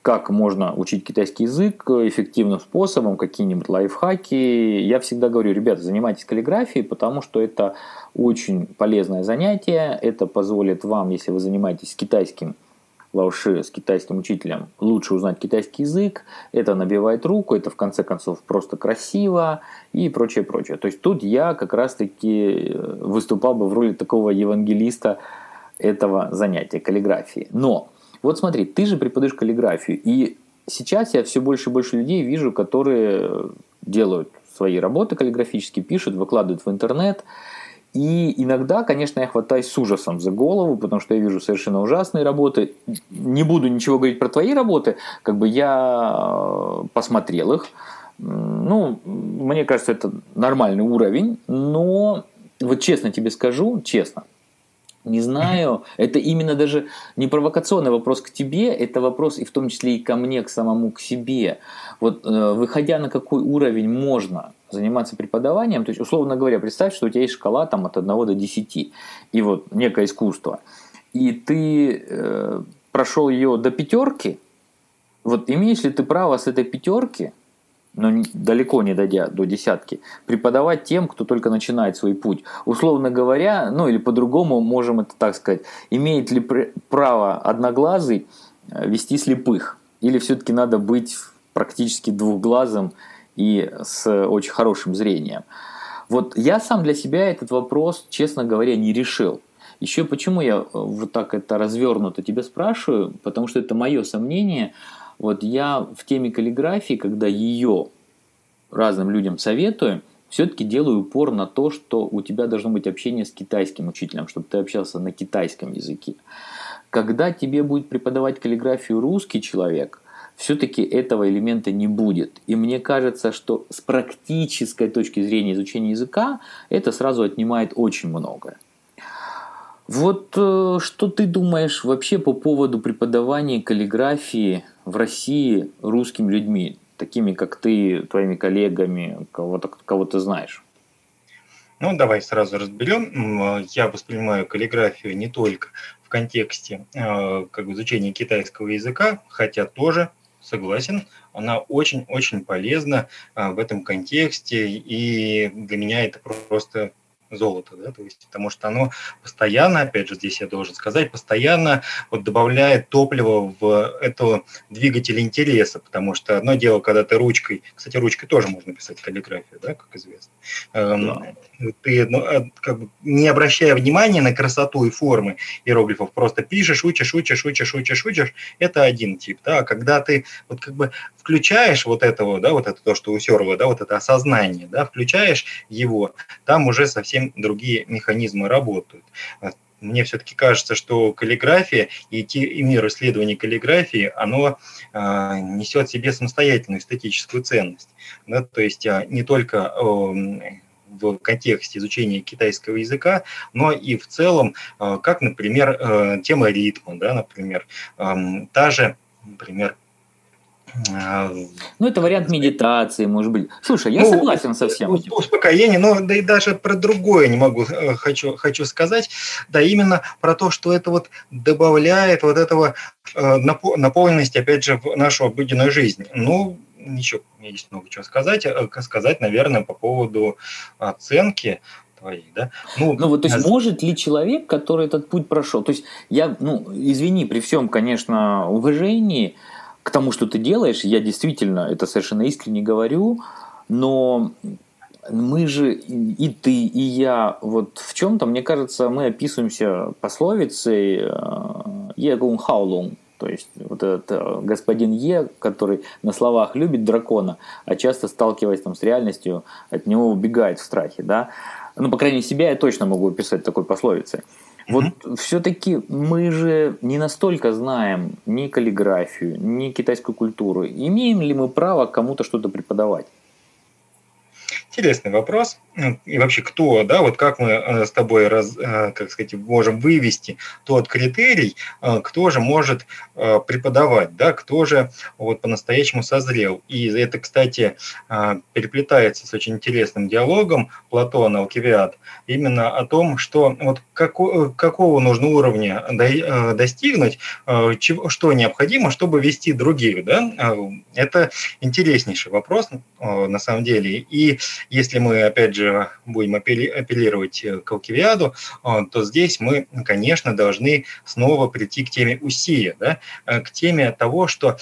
[0.00, 4.34] как можно учить китайский язык эффективным способом, какие-нибудь лайфхаки.
[4.80, 7.74] Я всегда говорю, ребята, занимайтесь каллиграфией, потому что это
[8.18, 9.98] очень полезное занятие.
[10.02, 12.56] Это позволит вам, если вы занимаетесь китайским
[13.14, 18.40] лауши с китайским учителем, лучше узнать китайский язык, это набивает руку, это в конце концов
[18.42, 19.60] просто красиво
[19.94, 20.76] и прочее, прочее.
[20.76, 25.18] То есть тут я как раз-таки э, выступал бы в роли такого евангелиста
[25.78, 27.48] этого занятия, каллиграфии.
[27.50, 27.88] Но
[28.22, 32.52] вот смотри, ты же преподаешь каллиграфию, и сейчас я все больше и больше людей вижу,
[32.52, 33.52] которые
[33.86, 37.24] делают свои работы каллиграфические, пишут, выкладывают в интернет.
[37.94, 42.22] И иногда, конечно, я хватаюсь с ужасом за голову, потому что я вижу совершенно ужасные
[42.22, 42.74] работы.
[43.10, 47.66] Не буду ничего говорить про твои работы, как бы я посмотрел их.
[48.18, 52.24] Ну, мне кажется, это нормальный уровень, но
[52.60, 54.24] вот честно тебе скажу, честно,
[55.04, 59.68] не знаю, это именно даже не провокационный вопрос к тебе, это вопрос и в том
[59.68, 61.58] числе и ко мне, к самому к себе.
[62.00, 67.06] Вот э, выходя на какой уровень можно заниматься преподаванием, то есть, условно говоря, представь, что
[67.06, 68.92] у тебя есть шкала там, от 1 до 10,
[69.32, 70.60] и вот некое искусство,
[71.12, 74.38] и ты э, прошел ее до пятерки,
[75.24, 77.32] вот имеешь ли ты право с этой пятерки
[77.98, 82.44] но далеко не дойдя до десятки, преподавать тем, кто только начинает свой путь.
[82.64, 86.40] Условно говоря, ну или по-другому можем это так сказать, имеет ли
[86.88, 88.26] право одноглазый
[88.70, 89.78] э, вести слепых?
[90.00, 91.16] Или все-таки надо быть
[91.52, 92.92] практически двухглазым
[93.38, 95.44] и с очень хорошим зрением?
[96.08, 99.40] Вот я сам для себя этот вопрос, честно говоря, не решил.
[99.80, 104.74] Еще почему я э, вот так это развернуто тебя спрашиваю, потому что это мое сомнение–
[105.18, 107.88] вот я в теме каллиграфии, когда ее
[108.70, 113.32] разным людям советую, все-таки делаю упор на то, что у тебя должно быть общение с
[113.32, 116.14] китайским учителем, чтобы ты общался на китайском языке.
[116.90, 120.00] Когда тебе будет преподавать каллиграфию русский человек,
[120.38, 122.40] все-таки этого элемента не будет.
[122.46, 128.56] И мне кажется, что с практической точки зрения изучения языка это сразу отнимает очень многое.
[129.88, 137.32] Вот э, что ты думаешь вообще по поводу преподавания каллиграфии в России русскими людьми, такими
[137.32, 140.62] как ты, твоими коллегами, кого-то, кого ты знаешь?
[141.80, 143.64] Ну, давай сразу разберем.
[143.70, 145.68] Я воспринимаю каллиграфию не только
[146.04, 150.10] в контексте э, как изучения китайского языка, хотя тоже
[150.48, 156.92] согласен, она очень-очень полезна э, в этом контексте, и для меня это просто
[157.30, 158.90] золото, да, то есть потому что оно
[159.22, 165.78] постоянно, опять же, здесь я должен сказать, постоянно вот добавляет топливо в это двигатель интереса,
[165.78, 169.94] потому что одно дело, когда ты ручкой, кстати, ручкой тоже можно писать каллиграфию, да, как
[169.94, 170.32] известно,
[170.72, 171.06] эм,
[171.58, 171.72] да.
[171.82, 177.14] ты ну, как бы не обращая внимания на красоту и формы иероглифов, просто пишешь, учишь,
[177.14, 181.84] учишь, учишь, учишь, учишь, это один тип, да, а когда ты вот как бы включаешь
[181.84, 186.14] вот этого, да, вот это то, что усерло, да, вот это осознание, да, включаешь его,
[186.44, 189.04] там уже совсем совсем другие механизмы работают.
[189.40, 189.50] А,
[189.80, 194.58] мне все-таки кажется, что каллиграфия и, те, и мир исследований каллиграфии, оно
[194.92, 194.98] э,
[195.40, 197.88] несет в себе самостоятельную эстетическую ценность.
[198.26, 198.42] Да?
[198.42, 200.58] То есть э, не только э,
[201.00, 206.98] в контексте изучения китайского языка, но и в целом, э, как, например, э, тема ритма,
[206.98, 207.66] да, например,
[207.98, 208.14] э,
[208.52, 209.76] та же, например,
[211.78, 213.48] ну, это вариант медитации, может быть.
[213.62, 215.12] Слушай, я ну, согласен со всем этим.
[215.12, 219.10] Успокоение, но да и даже про другое не могу, э, хочу, хочу сказать.
[219.48, 222.74] Да, именно про то, что это вот добавляет вот этого
[223.14, 223.36] э,
[223.76, 226.04] наполненности, опять же, в нашу обыденную жизнь.
[226.14, 228.46] Ну, ничего, мне есть много чего сказать.
[228.46, 230.38] Э, сказать, наверное, по поводу
[230.78, 231.60] оценки
[231.98, 232.50] твоей, да?
[232.78, 233.48] Ну, ну вот, то есть, а...
[233.48, 238.48] может ли человек, который этот путь прошел, то есть, я, ну, извини, при всем, конечно,
[238.48, 239.36] уважении,
[239.88, 243.20] к тому, что ты делаешь, я действительно это совершенно искренне говорю,
[243.70, 244.32] но
[245.10, 250.96] мы же, и ты, и я, вот в чем-то, мне кажется, мы описываемся пословицей
[251.96, 257.38] «Егун э, хаулун», то есть вот этот э, господин Е, который на словах любит дракона,
[257.64, 261.30] а часто сталкиваясь там с реальностью, от него убегает в страхе, да.
[261.76, 264.20] Ну, по крайней мере, себя я точно могу описать такой пословицей.
[264.68, 265.16] Вот mm-hmm.
[265.16, 270.66] все-таки мы же не настолько знаем ни каллиграфию, ни китайскую культуру.
[270.66, 273.06] Имеем ли мы право кому-то что-то преподавать?
[274.70, 275.58] Интересный вопрос.
[276.04, 279.78] И вообще, кто, да, вот как мы э, с тобой, раз, э, как сказать, можем
[279.78, 286.62] вывести тот критерий, э, кто же может преподавать, да, кто же вот по-настоящему созрел.
[286.68, 287.76] И это, кстати,
[288.52, 295.28] переплетается с очень интересным диалогом Платона, Алкивиад, именно о том, что вот како, какого нужно
[295.28, 295.84] уровня
[296.54, 297.18] достигнуть,
[297.80, 300.32] чего, что необходимо, чтобы вести других, да.
[300.94, 302.68] Это интереснейший вопрос,
[303.00, 304.06] на самом деле.
[304.10, 304.38] И
[304.70, 311.48] если мы, опять же, будем апеллировать к Алкивиаду, а, то здесь мы, конечно, должны снова
[311.48, 314.58] прийти к теме усия, да, э, к теме того, что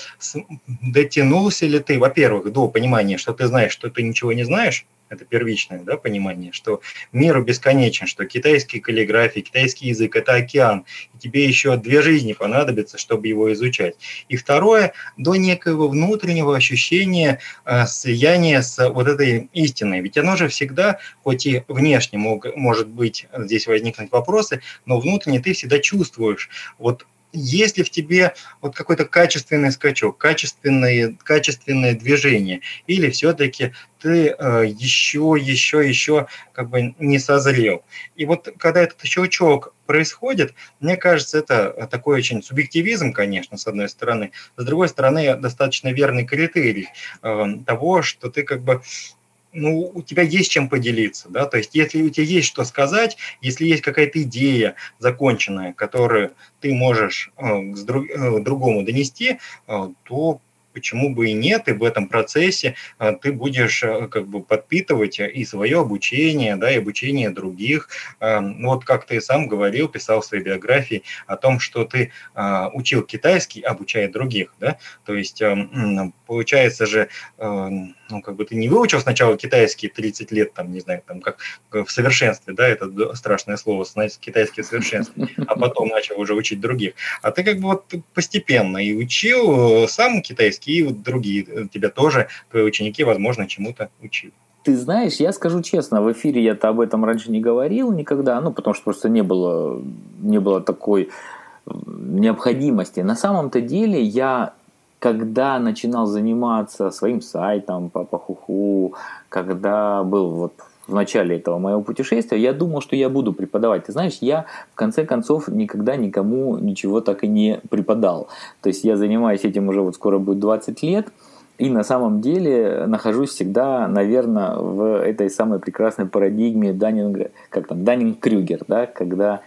[0.66, 5.24] дотянулся ли ты, во-первых, до понимания, что ты знаешь, что ты ничего не знаешь, это
[5.24, 6.80] первичное да, понимание, что
[7.12, 12.98] мир бесконечен, что китайский каллиграфия, китайский язык– это океан, и тебе еще две жизни понадобится,
[12.98, 13.96] чтобы его изучать.
[14.28, 20.00] И второе, до некоего внутреннего ощущения э, слияния с вот этой истиной.
[20.00, 25.40] Ведь оно же всегда, хоть и внешне мог, может быть, здесь возникнуть вопросы, но внутренне
[25.40, 32.60] ты всегда чувствуешь вот есть ли в тебе вот какой-то качественный скачок, качественное, качественное движение,
[32.86, 37.84] или все-таки ты э, еще, еще, еще как бы не созрел.
[38.14, 43.88] И вот когда этот щелчок происходит, мне кажется, это такой очень субъективизм, конечно, с одной
[43.88, 46.88] стороны, с другой стороны, достаточно верный критерий
[47.22, 48.82] э, того, что ты как бы
[49.56, 53.16] ну, у тебя есть чем поделиться, да, то есть если у тебя есть что сказать,
[53.40, 59.88] если есть какая-то идея законченная, которую ты можешь э, к друг, э, другому донести, э,
[60.04, 60.40] то
[60.76, 65.18] почему бы и нет, и в этом процессе а, ты будешь а, как бы подпитывать
[65.20, 67.88] и свое обучение, да, и обучение других.
[68.20, 72.12] А, ну, вот как ты сам говорил, писал в своей биографии о том, что ты
[72.74, 75.42] учил китайский, обучая других, да, то есть
[76.26, 77.08] получается же,
[78.10, 81.38] ну, как бы ты не выучил сначала китайский 30 лет, там, не знаю, там, как
[81.70, 86.60] в совершенстве, да, это страшное слово, знаете, китайский в совершенстве, а потом начал уже учить
[86.60, 86.94] других.
[87.22, 91.66] А ты как бы вот постепенно и учил э, сам китайский, и вот другие э,
[91.72, 94.32] тебя тоже, твои ученики, возможно, чему-то учили.
[94.62, 98.52] Ты знаешь, я скажу честно, в эфире я-то об этом раньше не говорил никогда, ну,
[98.52, 99.80] потому что просто не было,
[100.20, 101.08] не было такой
[101.66, 103.00] необходимости.
[103.00, 104.54] На самом-то деле я
[104.98, 108.94] когда начинал заниматься своим сайтом по Пахуху,
[109.28, 110.52] когда был вот
[110.86, 113.86] в начале этого моего путешествия, я думал, что я буду преподавать.
[113.86, 118.28] Ты знаешь, я в конце концов никогда никому ничего так и не преподал.
[118.62, 121.08] То есть я занимаюсь этим уже вот скоро будет 20 лет,
[121.58, 127.82] и на самом деле нахожусь всегда, наверное, в этой самой прекрасной парадигме Даннинга, как там,
[127.82, 129.40] Даннинг-Крюгер, да, когда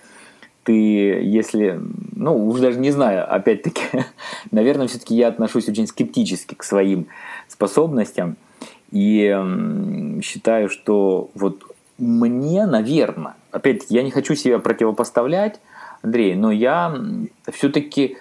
[0.69, 1.82] ты, если,
[2.15, 3.82] ну, уже даже не знаю, опять-таки,
[4.51, 7.08] наверное, все-таки я отношусь очень скептически к своим
[7.47, 8.38] способностям–
[8.91, 11.62] и считаю, что вот
[11.99, 15.60] мне, наверное, опять я не хочу себя противопоставлять,
[16.01, 16.95] Андрей, но я
[17.51, 18.17] все-таки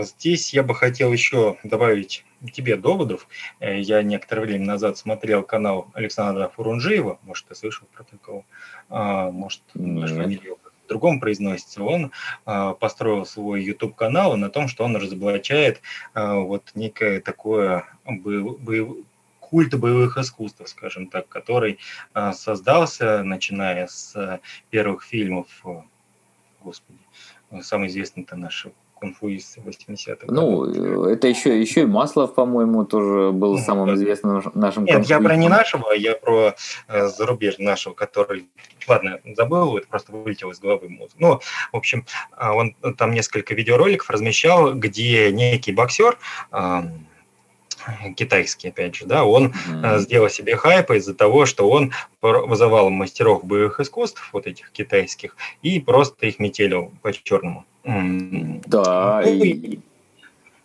[0.01, 3.27] Здесь я бы хотел еще добавить тебе доводов.
[3.59, 8.45] Э, я некоторое время назад смотрел канал Александра Фурунжиева, может, ты слышал про такого,
[8.89, 11.83] а, может, фамилия в другом произносится.
[11.83, 12.11] Он
[12.45, 15.81] а, построил свой YouTube-канал на том, что он разоблачает
[16.13, 19.05] вот некое такое боев,
[19.39, 21.79] культ боевых искусств, скажем так, который
[22.33, 25.47] создался, начиная с первых фильмов,
[26.61, 26.99] господи,
[27.61, 28.67] самый известный-то наш
[29.00, 30.26] кунфуист 80-х.
[30.28, 31.08] Ну, годов.
[31.08, 33.95] это еще, еще и Маслов, по-моему, тоже был ну, самым да.
[33.95, 36.56] известным нашим Нет, я про не нашего, я про
[36.88, 38.48] э, зарубеж нашего, который,
[38.88, 41.16] ладно, забыл, это просто вылетело из головы мозг.
[41.20, 41.39] Ну,
[41.72, 46.18] в общем, а, он там несколько видеороликов размещал, где некий боксер,
[46.52, 46.82] э,
[48.15, 49.99] китайский, опять же, да, он mm-hmm.
[49.99, 55.79] сделал себе хайп из-за того, что он вызывал мастеров боевых искусств, вот этих китайских, и
[55.79, 57.65] просто их метелил по-черному.
[57.83, 59.79] Да, ну, и...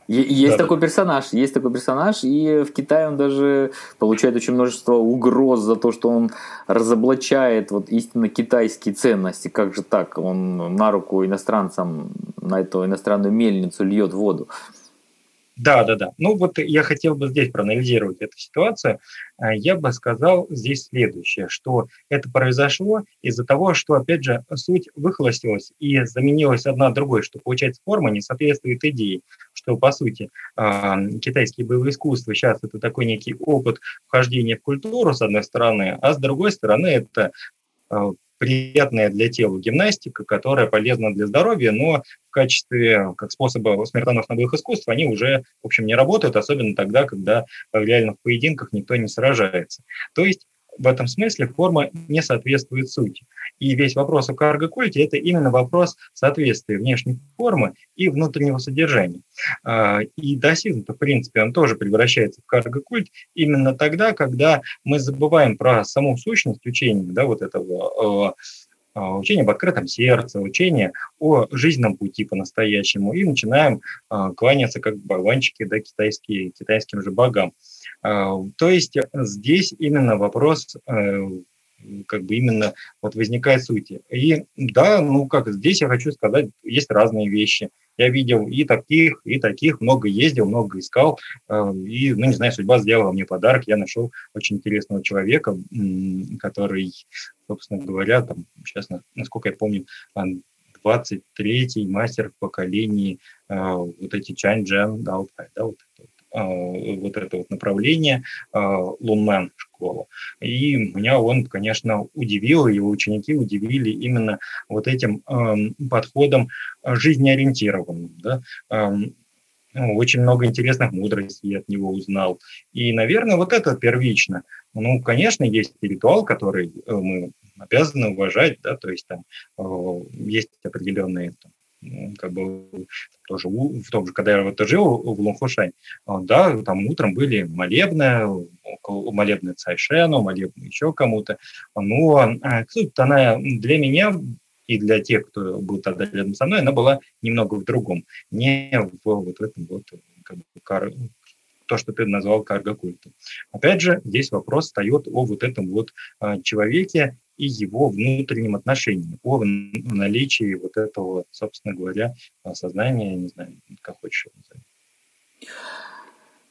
[0.08, 0.86] Есть да, такой да.
[0.86, 5.92] персонаж, есть такой персонаж, и в Китае он даже получает очень множество угроз за то,
[5.92, 6.30] что он
[6.66, 9.48] разоблачает вот истинно китайские ценности.
[9.48, 10.18] Как же так?
[10.18, 12.10] Он на руку иностранцам,
[12.40, 14.48] на эту иностранную мельницу льет воду.
[15.62, 16.12] Да, да, да.
[16.18, 18.98] Ну вот я хотел бы здесь проанализировать эту ситуацию.
[19.36, 24.88] А, я бы сказал здесь следующее, что это произошло из-за того, что, опять же, суть
[24.96, 29.20] выхолостилась и заменилась одна другой, что, получается, форма не соответствует идее,
[29.52, 35.14] что, по сути, а, китайские боевые искусства сейчас это такой некий опыт вхождения в культуру,
[35.14, 37.30] с одной стороны, а с другой стороны это
[38.38, 44.54] приятная для тела гимнастика, которая полезна для здоровья, но в качестве, как способа смертоносных боевых
[44.54, 49.06] искусств они уже, в общем, не работают, особенно тогда, когда в реальных поединках никто не
[49.06, 49.84] сражается.
[50.14, 50.46] То есть
[50.78, 53.24] в этом смысле форма не соответствует сути.
[53.58, 59.20] И весь вопрос о карго-культе– это именно вопрос соответствия внешней формы и внутреннего содержания.
[59.64, 65.56] А, и даосизм, в принципе, он тоже превращается в карго-культ именно тогда, когда мы забываем
[65.56, 68.34] про саму сущность учения, да, вот этого а,
[68.94, 73.80] учение об открытом сердце, учение о жизненном пути по-настоящему, и начинаем
[74.36, 77.52] кланяться как болванчики да, китайские, китайским же богам.
[78.02, 81.28] А, то есть здесь именно вопрос э,
[82.06, 84.02] как бы именно вот возникает сути.
[84.10, 87.70] И да, ну как здесь я хочу сказать, есть разные вещи.
[87.98, 91.18] Я видел и таких, и таких, много ездил, много искал,
[91.48, 95.56] э, и, ну не знаю, судьба сделала мне подарок, я нашел очень интересного человека,
[96.40, 96.92] который,
[97.46, 99.86] собственно говоря, там, сейчас, насколько я помню,
[100.84, 103.18] 23-й мастер в поколении
[103.48, 108.22] э, вот эти Чань Джан Даотай, да, вот а, вот это вот направление
[108.52, 110.08] а, Лунмен школу.
[110.40, 115.22] И меня он, конечно, удивил, его ученики удивили именно вот этим
[115.90, 116.48] подходом
[116.84, 118.16] жизнеориентированным.
[118.22, 118.42] Да?
[119.74, 122.40] Ну, очень много интересных мудростей от него узнал.
[122.72, 124.42] И, наверное, вот это первично.
[124.74, 129.24] Ну, конечно, есть ритуал, который э, мы обязаны уважать, да, то есть там
[129.58, 131.52] э, есть определенные там,
[132.18, 132.86] как бы
[133.26, 135.72] тоже в том же, когда я вот жил в Лунхошань,
[136.06, 138.48] а, да, там утром были молебны,
[138.86, 141.38] молебны Цайшену, молебны еще кому-то,
[141.74, 144.14] но а, суть она для меня
[144.66, 148.70] и для тех, кто был тогда рядом со мной, она была немного в другом, не
[148.72, 149.84] в вот этом вот
[150.22, 150.92] как бы, кар,
[151.66, 153.12] то, что ты назвал карго-культом.
[153.50, 159.18] Опять же, здесь вопрос встает о вот этом вот а, человеке и его внутренним отношениям,
[159.24, 162.14] о наличии вот этого, собственно говоря,
[162.52, 164.64] сознания, не знаю, как хочешь его назовем.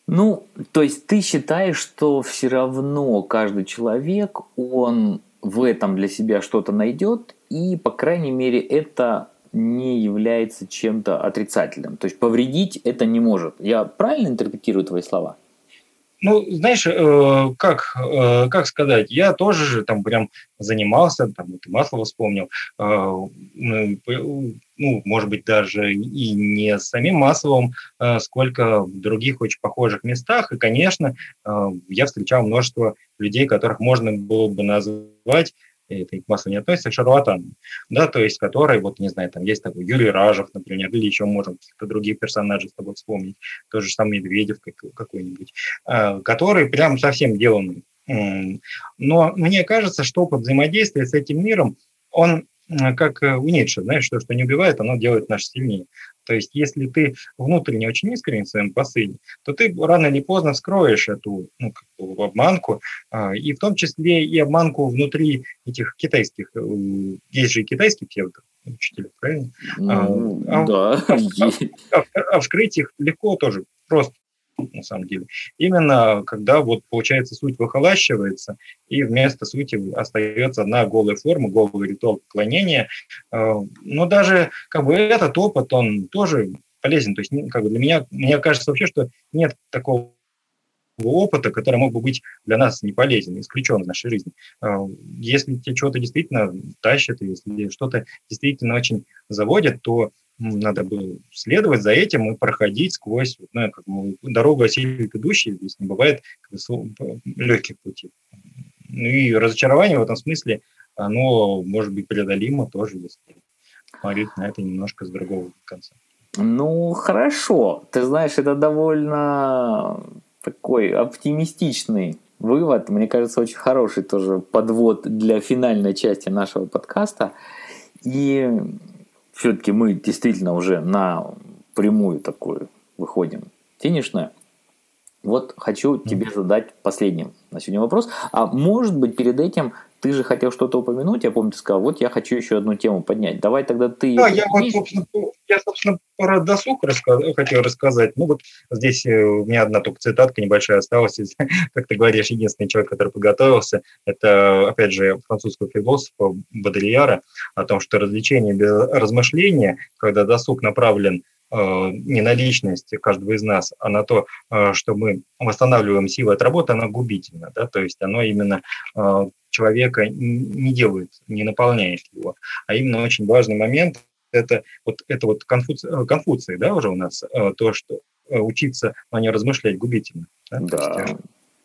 [0.07, 6.41] Ну, то есть ты считаешь, что все равно каждый человек, он в этом для себя
[6.41, 11.95] что-то найдет, и, по крайней мере, это не является чем-то отрицательным.
[11.95, 13.55] То есть повредить это не может.
[13.59, 15.37] Я правильно интерпретирую твои слова?
[16.23, 21.61] Ну, знаешь, э, как, э, как сказать, я тоже же там прям занимался, там вот
[21.65, 22.47] Маслова вспомнил,
[22.77, 22.83] э,
[24.77, 27.73] ну, может быть, даже и не с самим Масловым,
[28.19, 30.51] сколько в других очень похожих местах.
[30.51, 31.13] И, конечно,
[31.87, 35.53] я встречал множество людей, которых можно было бы назвать
[35.91, 37.55] это к массу не относится, к шарлатанам,
[37.89, 41.25] да, то есть который, вот, не знаю, там есть такой Юрий Ражев, например, или еще
[41.25, 43.35] можем каких-то других персонажей с тобой вспомнить,
[43.69, 44.57] тот же сам Медведев
[44.95, 45.53] какой-нибудь,
[45.85, 47.83] а, который прям совсем деланный.
[48.97, 51.77] Но мне кажется, что опыт взаимодействия с этим миром,
[52.09, 52.47] он
[52.95, 55.85] как у Ницше, знаешь, что, что не убивает, оно делает нас сильнее.
[56.25, 60.53] То есть, если ты внутренне очень искренен в своем посыле, то ты рано или поздно
[60.53, 65.95] вскроешь эту ну, как бы обманку, а, и в том числе и обманку внутри этих
[65.97, 66.59] китайских, э,
[67.31, 69.51] есть же и китайские псевдоучителя, правильно?
[69.77, 71.03] Ну, а, да.
[71.07, 71.17] А,
[71.91, 74.13] а, а, а вскрыть их легко тоже, просто
[74.73, 75.25] на самом деле.
[75.57, 78.57] Именно когда вот получается суть выхолащивается,
[78.87, 82.87] и вместо сути остается одна голая форма, голый ритуал поклонения.
[83.31, 86.51] Э, но даже как бы этот опыт, он тоже
[86.81, 87.15] полезен.
[87.15, 90.11] То есть как бы для меня, мне кажется вообще, что нет такого
[91.03, 94.33] опыта, который мог бы быть для нас не полезен, исключен в нашей жизни.
[94.61, 94.67] Э,
[95.17, 100.11] если тебе что-то действительно тащит, если что-то действительно очень заводит, то
[100.41, 105.79] надо было следовать за этим и проходить сквозь ну, как бы, дорогу осилит идущий, здесь
[105.79, 106.23] не бывает
[107.25, 108.11] легких путей.
[108.89, 110.61] Ну и разочарование в этом смысле,
[110.95, 113.19] оно может быть преодолимо тоже, если
[113.99, 115.95] смотреть на это немножко с другого конца.
[116.37, 117.83] Ну, хорошо.
[117.91, 120.01] Ты знаешь, это довольно
[120.41, 122.89] такой оптимистичный вывод.
[122.89, 127.33] Мне кажется, очень хороший тоже подвод для финальной части нашего подкаста.
[128.03, 128.49] И
[129.33, 131.33] все-таки мы действительно уже на
[131.73, 133.43] прямую такую выходим
[133.79, 134.31] финишную.
[135.23, 138.09] Вот хочу тебе задать последним на сегодня вопрос.
[138.31, 142.01] А может быть, перед этим ты же хотел что-то упомянуть, я помню, ты сказал, вот
[142.01, 143.39] я хочу еще одну тему поднять.
[143.39, 144.15] Давай тогда ты...
[144.15, 145.05] Да, я, вот, собственно,
[145.47, 147.21] я, собственно, про досуг рассказ...
[147.35, 148.17] хотел рассказать.
[148.17, 148.41] Ну вот
[148.71, 151.19] здесь э, у меня одна только цитатка небольшая осталась.
[151.73, 157.21] Как ты говоришь, единственный человек, который подготовился, это, опять же, французского философа Бодрияра
[157.55, 163.43] о том, что развлечение без размышления, когда досуг направлен Э, не на личность каждого из
[163.43, 167.51] нас, а на то, э, что мы восстанавливаем силы от работы, оно губительно.
[167.53, 167.67] Да?
[167.67, 168.61] То есть оно именно
[169.51, 172.35] человека не делает, не наполняет его.
[172.67, 177.23] А именно очень важный момент это вот, это вот конфуци, конфуции, да, уже у нас,
[177.57, 177.99] то, что
[178.29, 180.25] учиться, но не размышлять губительно.
[180.49, 180.59] Да.
[180.59, 181.17] да.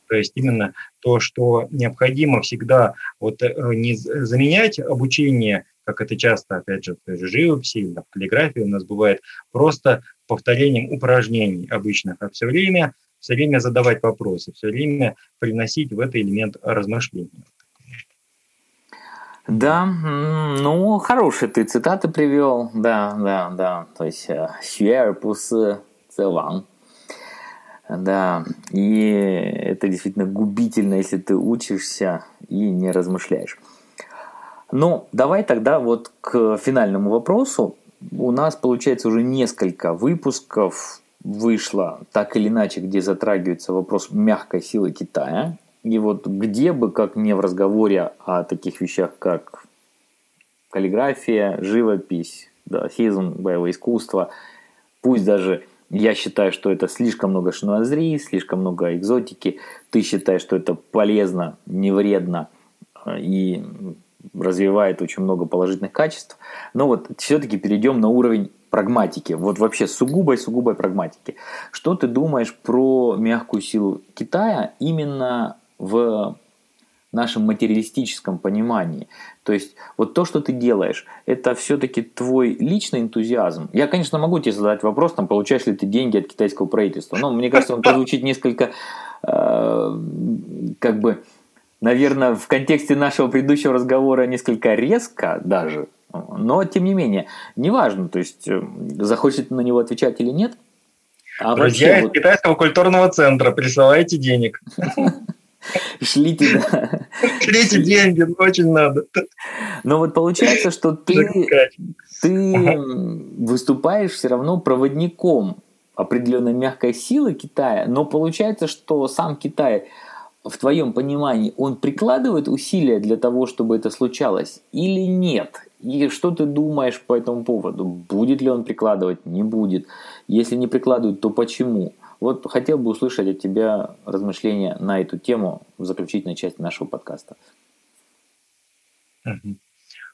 [0.09, 6.85] То есть именно то, что необходимо всегда вот не заменять обучение как это часто, опять
[6.85, 9.21] же, в живописи, в каллиграфии у нас бывает,
[9.53, 16.01] просто повторением упражнений обычных, а все время, все время задавать вопросы, все время приносить в
[16.01, 17.45] это элемент размышления.
[19.49, 25.77] Да, ну, хорошие ты цитаты привел, да, да, да, то есть э, «Xuer пусы э,
[26.09, 26.67] цеван».
[27.89, 33.59] Да, и это действительно губительно, если ты учишься и не размышляешь.
[34.73, 37.77] Ну, давай тогда вот к финальному вопросу.
[38.11, 44.91] У нас, получается, уже несколько выпусков вышло так или иначе, где затрагивается вопрос мягкой силы
[44.91, 45.57] Китая,
[45.87, 49.67] и вот где бы, как не в разговоре о таких вещах, как
[50.71, 54.31] каллиграфия, живопись, да, хизм, боевое искусство,
[55.01, 59.61] пусть даже я считаю, что это слишком много шинуазри, слишком много экзотики,
[59.91, 62.49] ты считаешь, что это полезно, не вредно
[63.07, 63.63] и
[64.35, 66.37] развивает очень много положительных качеств.
[66.75, 71.37] Но вот все-таки перейдем на уровень прагматики, вот вообще сугубой-сугубой прагматики.
[71.71, 76.39] Что ты думаешь про мягкую силу Китая именно в
[77.13, 79.09] нашем материалистическом понимании.
[79.43, 83.71] То есть вот то, что ты делаешь, это все-таки твой личный энтузиазм.
[83.73, 87.33] Я, конечно, могу тебе задать вопрос, там, получаешь ли ты деньги от китайского правительства, но
[87.33, 88.71] мне кажется, он прозвучит несколько
[89.23, 90.01] э,
[90.79, 91.23] как бы
[91.81, 98.19] наверное, в контексте нашего предыдущего разговора несколько резко даже, но тем не менее, неважно, то
[98.19, 98.63] есть э,
[98.99, 100.57] захочет на него отвечать или нет.
[101.39, 102.15] А Друзья из вот...
[102.15, 104.61] китайского культурного центра, присылайте денег.
[106.01, 107.07] Шлите, да.
[107.41, 109.07] Шлите деньги, очень надо.
[109.85, 111.49] Но вот получается, что ты,
[112.23, 112.79] ты
[113.39, 115.59] выступаешь все равно проводником
[115.95, 119.89] определенной мягкой силы Китая, но получается, что сам Китай
[120.49, 125.61] в твоем понимании, он прикладывает усилия для того, чтобы это случалось или нет?
[125.81, 127.85] И что ты думаешь по этому поводу?
[127.85, 129.27] Будет ли он прикладывать?
[129.27, 129.87] Не будет.
[130.29, 131.93] Если не прикладывает, то почему?
[132.21, 137.37] Вот хотел бы услышать от тебя размышления на эту тему в заключительной части нашего подкаста.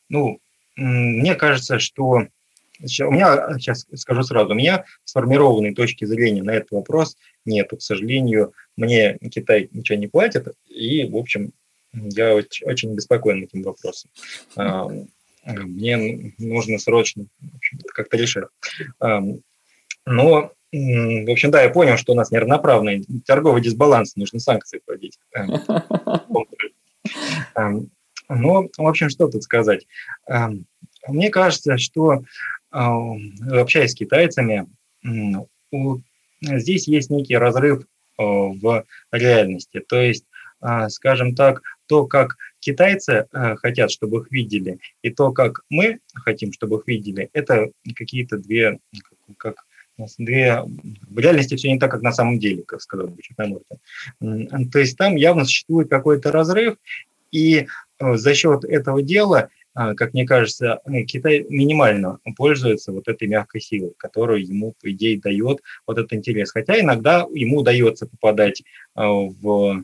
[0.09, 0.41] Ну,
[0.77, 6.73] мне кажется, что у меня, сейчас скажу сразу, у меня сформированной точки зрения на этот
[6.73, 7.71] вопрос нет.
[7.71, 11.53] К сожалению, мне Китай ничего не платит, и, в общем,
[11.93, 14.11] я очень, беспокоен этим вопросом.
[14.57, 14.89] А,
[15.45, 17.27] мне нужно срочно
[17.95, 18.49] как-то решать.
[20.07, 25.19] Но в общем, да, я понял, что у нас неравноправный торговый дисбаланс, нужно санкции вводить.
[25.35, 25.51] Эм,
[27.55, 27.91] эм,
[28.31, 29.87] ну, в общем, что тут сказать.
[30.27, 30.65] Эм,
[31.07, 32.23] мне кажется, что
[32.71, 34.67] общаясь с китайцами,
[36.41, 37.85] здесь есть некий разрыв э,
[38.23, 39.81] в реальности.
[39.81, 40.25] То есть,
[40.63, 45.99] э, скажем так, то, как китайцы э, хотят, чтобы их видели, и то, как мы
[46.15, 48.79] хотим, чтобы их видели, это какие-то две,
[49.37, 49.57] как
[50.18, 50.62] две...
[51.09, 54.70] В реальности все не так, как на самом деле, как сказал бы Черноморкин.
[54.70, 56.76] То есть там явно существует какой-то разрыв,
[57.32, 57.66] и
[57.99, 63.26] э, за счет этого дела, э, как мне кажется, э, Китай минимально пользуется вот этой
[63.26, 66.53] мягкой силой, которую ему, по идее, дает вот этот интерес.
[66.53, 68.62] Хотя иногда ему удается попадать
[68.95, 69.82] в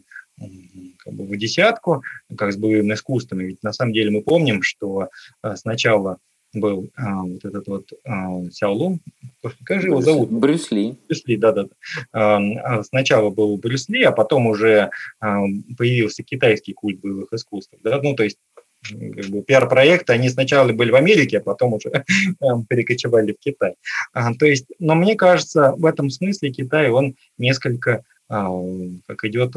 [0.98, 2.04] как бы в десятку,
[2.36, 3.44] как с боевыми искусствами.
[3.44, 5.08] Ведь на самом деле мы помним, что
[5.56, 6.18] сначала
[6.60, 9.00] был а, вот этот вот а, Сяолун,
[9.64, 10.30] как же его зовут?
[10.30, 10.96] Брюс Ли.
[11.08, 11.66] Брюс Ли, да-да.
[12.12, 14.90] А, а, сначала был Брюс Ли, а потом уже
[15.20, 15.40] а,
[15.76, 17.72] появился китайский культ боевых искусств.
[17.82, 18.00] Да?
[18.02, 18.38] Ну, то есть
[18.82, 21.90] как бы, пиар-проекты, они сначала были в Америке, а потом уже
[22.68, 23.74] перекочевали в Китай.
[24.12, 28.50] А, то есть, но мне кажется, в этом смысле Китай, он несколько, а,
[29.06, 29.54] как идет,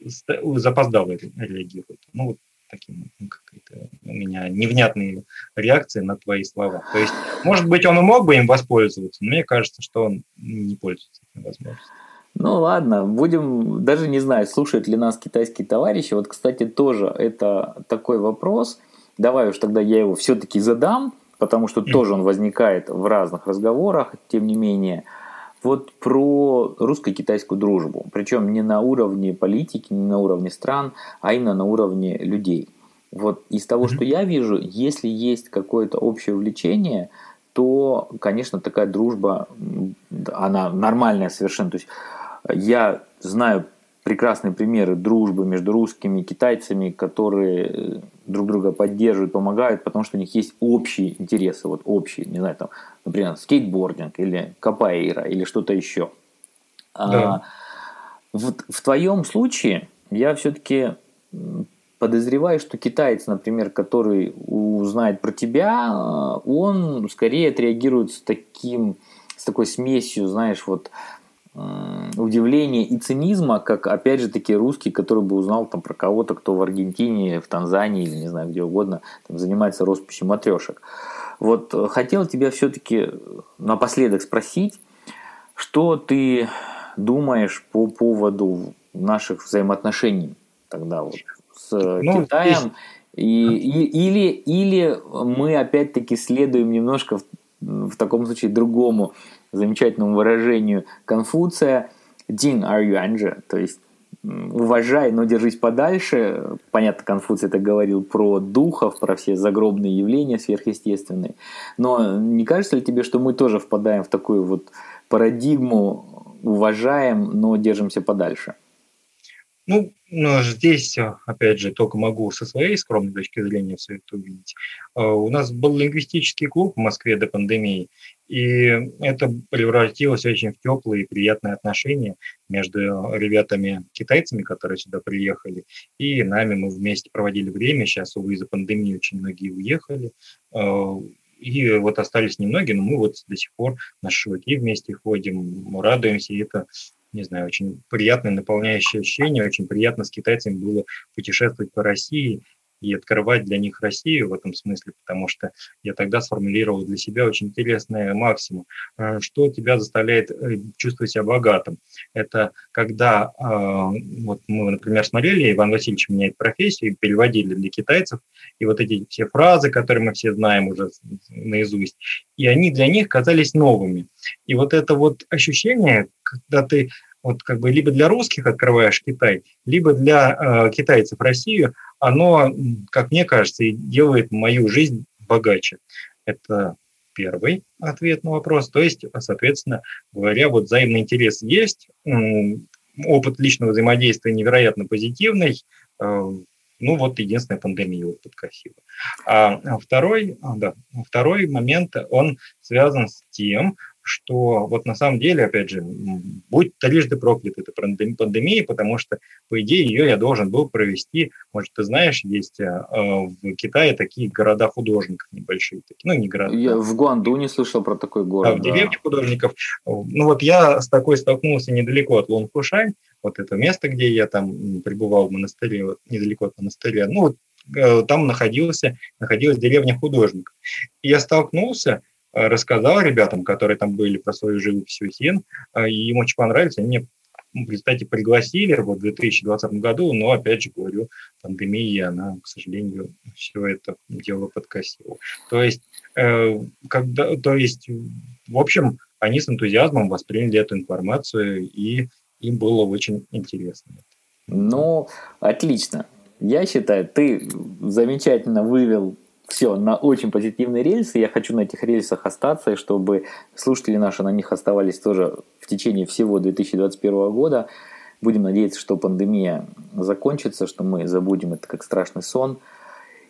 [0.00, 2.00] запоздало реагирует.
[2.12, 2.38] Ну, вот
[2.72, 5.24] таким ну, какая-то у меня невнятные
[5.56, 6.82] реакции на твои слова.
[6.92, 7.12] То есть,
[7.44, 11.22] может быть, он и мог бы им воспользоваться, но мне кажется, что он не пользуется
[11.34, 11.92] этим возможностью.
[12.34, 16.14] Ну ладно, будем, даже не знаю, слушают ли нас китайские товарищи.
[16.14, 18.80] Вот, кстати, тоже это такой вопрос.
[19.18, 24.14] Давай уж тогда я его все-таки задам, потому что тоже он возникает в разных разговорах,
[24.28, 25.04] тем не менее
[25.62, 28.06] вот про русско-китайскую дружбу.
[28.12, 32.68] Причем не на уровне политики, не на уровне стран, а именно на уровне людей.
[33.12, 37.10] Вот из того, что я вижу, если есть какое-то общее увлечение,
[37.52, 39.48] то, конечно, такая дружба,
[40.32, 41.70] она нормальная совершенно.
[41.70, 41.88] То есть
[42.48, 43.66] я знаю
[44.02, 50.16] прекрасные примеры дружбы между русскими и китайцами, которые э, друг друга поддерживают, помогают, потому что
[50.16, 52.70] у них есть общие интересы, вот общие, не знаю, там,
[53.04, 56.10] например, скейтбординг или капаэйра или что-то еще.
[56.94, 57.22] А, да.
[57.22, 57.42] А,
[58.32, 60.94] вот в твоем случае я все-таки
[62.02, 68.96] подозреваю, что китаец, например, который узнает про тебя, он скорее отреагирует с таким,
[69.36, 70.90] с такой смесью, знаешь, вот
[71.54, 76.56] удивления и цинизма, как, опять же, таки русский, который бы узнал там про кого-то, кто
[76.56, 80.82] в Аргентине, в Танзании или не знаю где угодно там, занимается росписью матрешек.
[81.38, 83.10] Вот э, хотел тебя все-таки
[83.58, 84.80] напоследок спросить,
[85.54, 86.48] что ты
[86.96, 90.34] думаешь по поводу наших взаимоотношений
[90.68, 91.14] тогда вот
[91.78, 92.72] ну, Китаем?
[93.14, 97.24] И, и, или, или мы опять-таки следуем немножко в,
[97.60, 99.12] в таком случае другому
[99.52, 101.90] замечательному выражению Конфуция
[102.28, 103.80] «Дин ар юаньже», то есть
[104.22, 106.56] уважай, но держись подальше.
[106.70, 111.34] Понятно, Конфуций это говорил про духов, про все загробные явления сверхъестественные.
[111.76, 114.70] Но не кажется ли тебе, что мы тоже впадаем в такую вот
[115.08, 118.54] парадигму уважаем, но держимся подальше?
[119.66, 124.54] Ну, но здесь, опять же, только могу со своей скромной точки зрения все это увидеть.
[124.94, 127.88] А, у нас был лингвистический клуб в Москве до пандемии,
[128.26, 128.64] и
[129.00, 132.16] это превратилось очень в теплые и приятные отношения
[132.48, 132.80] между
[133.14, 135.64] ребятами-китайцами, которые сюда приехали,
[135.96, 136.56] и нами.
[136.56, 137.86] Мы вместе проводили время.
[137.86, 140.10] Сейчас, увы, из-за пандемии очень многие уехали.
[140.52, 140.98] А,
[141.38, 146.32] и вот остались немногие, но мы вот до сих пор на шашлыки вместе ходим, радуемся,
[146.32, 146.66] и это
[147.12, 150.84] не знаю, очень приятное, наполняющее ощущение, очень приятно с китайцами было
[151.14, 152.42] путешествовать по России.
[152.82, 155.52] И открывать для них Россию в этом смысле, потому что
[155.82, 158.66] я тогда сформулировал для себя очень интересный максимум.
[158.98, 161.78] Э, что тебя заставляет э, чувствовать себя богатым?
[162.14, 168.20] Это когда, вот мы, например, смотрели, Иван Васильевич меняет профессию, переводили для китайцев,
[168.58, 170.90] и вот эти все фразы, которые мы все знаем уже
[171.30, 171.96] наизусть,
[172.36, 174.08] и они для них казались новыми.
[174.46, 176.90] И вот это вот ощущение, когда ты
[177.22, 182.52] вот как бы либо для русских открываешь Китай, либо для э, китайцев Россию, оно,
[182.90, 185.78] как мне кажется, и делает мою жизнь богаче.
[186.24, 186.76] Это
[187.14, 188.70] первый ответ на вопрос.
[188.70, 191.88] То есть, соответственно говоря, вот взаимный интерес есть,
[193.04, 195.62] опыт личного взаимодействия невероятно позитивный,
[196.00, 196.32] э,
[196.82, 198.74] ну вот единственная пандемия вот подкосила.
[199.24, 200.74] А второй, да,
[201.06, 207.16] второй момент, он связан с тем, что вот на самом деле, опять же, будь трижды
[207.16, 212.24] проклят эта пандемия, потому что, по идее, ее я должен был провести, может, ты знаешь,
[212.24, 216.54] есть э, в Китае такие города художников небольшие, такие, ну, не города.
[216.54, 218.52] Я в Гуанду не слышал про такой город.
[218.52, 219.54] А, в деревне художников.
[219.86, 224.82] Ну, вот я с такой столкнулся недалеко от Лунфушань, вот это место, где я там
[224.82, 227.36] пребывал в монастыре, вот недалеко от монастыря, ну, вот
[227.76, 230.54] э, там находился, находилась деревня художников.
[231.02, 232.00] И я столкнулся Э,
[232.32, 236.78] рассказал ребятам, которые там были про свою живопись Усин, э, и им очень понравилось.
[236.78, 237.06] Они меня,
[237.52, 241.08] ну, кстати, пригласили вот в 2020 году, но, опять же говорю,
[241.42, 245.16] пандемия, она, к сожалению, все это дело подкосила.
[245.50, 245.82] То есть,
[246.16, 246.58] э,
[246.88, 247.88] когда, то есть,
[248.48, 252.08] в общем, они с энтузиазмом восприняли эту информацию, и
[252.40, 253.92] им было очень интересно.
[254.48, 255.08] Ну,
[255.40, 256.06] отлично.
[256.40, 257.48] Я считаю, ты
[257.80, 259.16] замечательно вывел
[259.48, 261.18] все на очень позитивные рельсы.
[261.18, 263.24] Я хочу на этих рельсах остаться, чтобы
[263.54, 267.68] слушатели наши на них оставались тоже в течение всего 2021 года.
[268.20, 272.58] Будем надеяться, что пандемия закончится, что мы забудем это как страшный сон.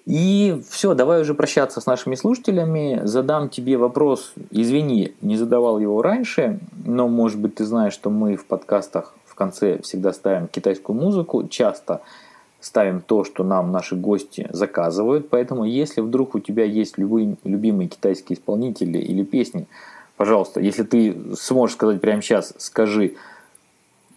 [0.05, 3.01] И все, давай уже прощаться с нашими слушателями.
[3.05, 4.33] Задам тебе вопрос.
[4.51, 9.35] Извини, не задавал его раньше, но, может быть, ты знаешь, что мы в подкастах в
[9.35, 11.47] конце всегда ставим китайскую музыку.
[11.49, 12.03] Часто
[12.63, 15.29] ставим то, что нам наши гости заказывают.
[15.29, 19.67] Поэтому, если вдруг у тебя есть любые, любимые китайские исполнители или песни,
[20.17, 23.17] пожалуйста, если ты сможешь сказать прямо сейчас, скажи,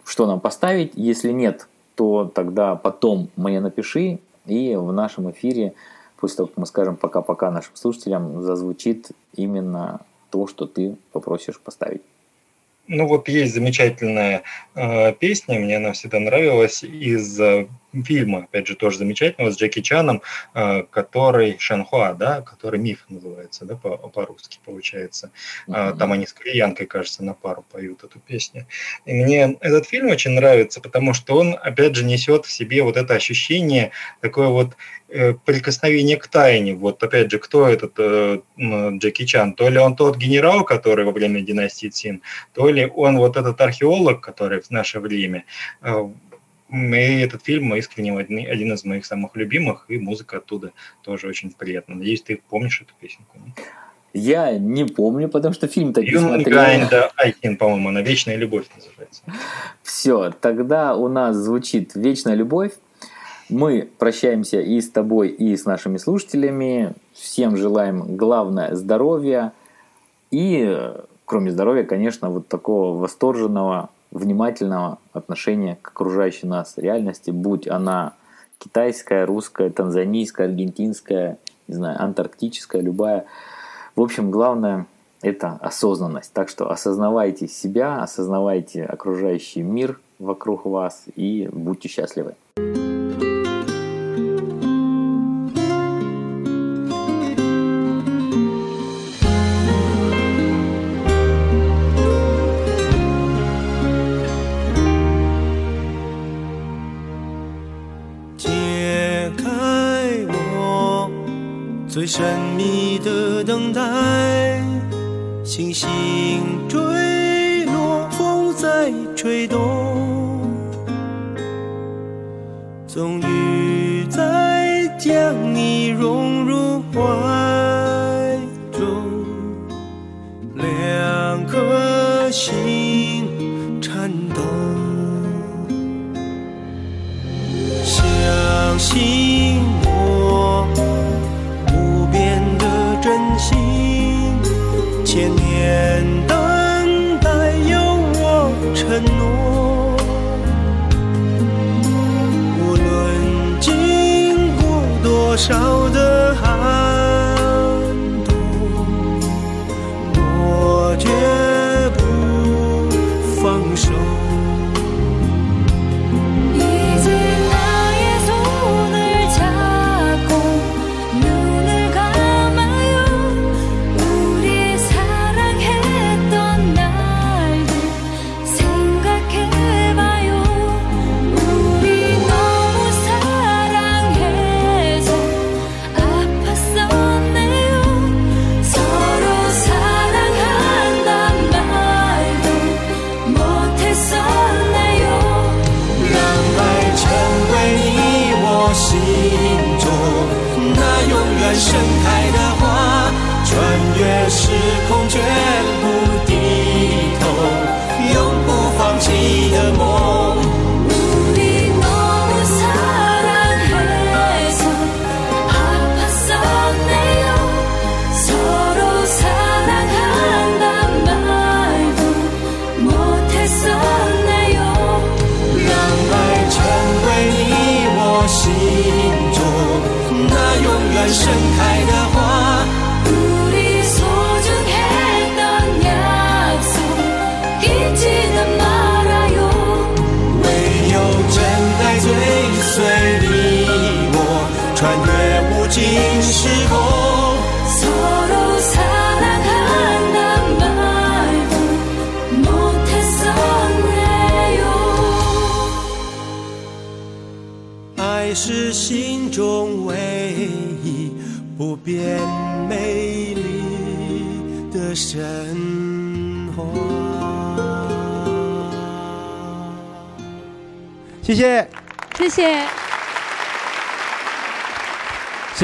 [0.06, 0.92] что нам поставить.
[0.94, 5.74] Если нет, то тогда потом мне напиши, и в нашем эфире,
[6.16, 12.02] после того, как мы скажем пока-пока нашим слушателям, зазвучит именно то, что ты попросишь поставить.
[12.88, 14.42] Ну вот есть замечательная
[14.76, 17.66] э, песня, мне она всегда нравилась из э,
[18.04, 20.22] фильма, опять же, тоже замечательного, с Джеки Чаном,
[20.54, 25.30] э, который Шанхуа, да, который миф называется, да, по- по-русски получается.
[25.68, 25.98] Mm-hmm.
[25.98, 28.66] Там они с кореянкой, кажется, на пару поют эту песню.
[29.04, 32.96] И мне этот фильм очень нравится, потому что он, опять же, несет в себе вот
[32.96, 34.76] это ощущение, такое вот
[35.08, 36.74] Э, прикосновение к тайне.
[36.74, 39.54] Вот опять же, кто этот э, Джеки Чан?
[39.54, 42.22] То ли он тот генерал, который во время династии Цин,
[42.54, 45.44] то ли он вот этот археолог, который в наше время.
[46.70, 51.94] И этот фильм искренне один из моих самых любимых, и музыка оттуда тоже очень приятна.
[51.94, 53.38] Надеюсь, ты помнишь эту песенку.
[54.12, 56.58] Я не помню, потому что фильм-то не смотрел.
[57.16, 59.22] Айкин, по-моему, она «Вечная любовь» называется.
[59.82, 62.72] Все, тогда у нас звучит «Вечная любовь».
[63.48, 66.94] Мы прощаемся и с тобой, и с нашими слушателями.
[67.12, 69.52] Всем желаем главное здоровья
[70.32, 70.92] и,
[71.26, 78.14] кроме здоровья, конечно, вот такого восторженного, внимательного отношения к окружающей нас реальности, будь она
[78.58, 81.38] китайская, русская, танзанийская, аргентинская,
[81.68, 83.26] не знаю, антарктическая, любая.
[83.94, 84.86] В общем, главное–
[85.22, 86.32] это осознанность.
[86.32, 92.34] Так что осознавайте себя, осознавайте окружающий мир вокруг вас и будьте счастливы.
[92.56, 92.85] 最
[112.16, 112.24] 神
[112.56, 114.58] 秘的等待，
[115.44, 115.88] 星星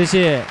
[0.02, 0.08] 谢谢。
[0.08, 0.51] 谢谢啊。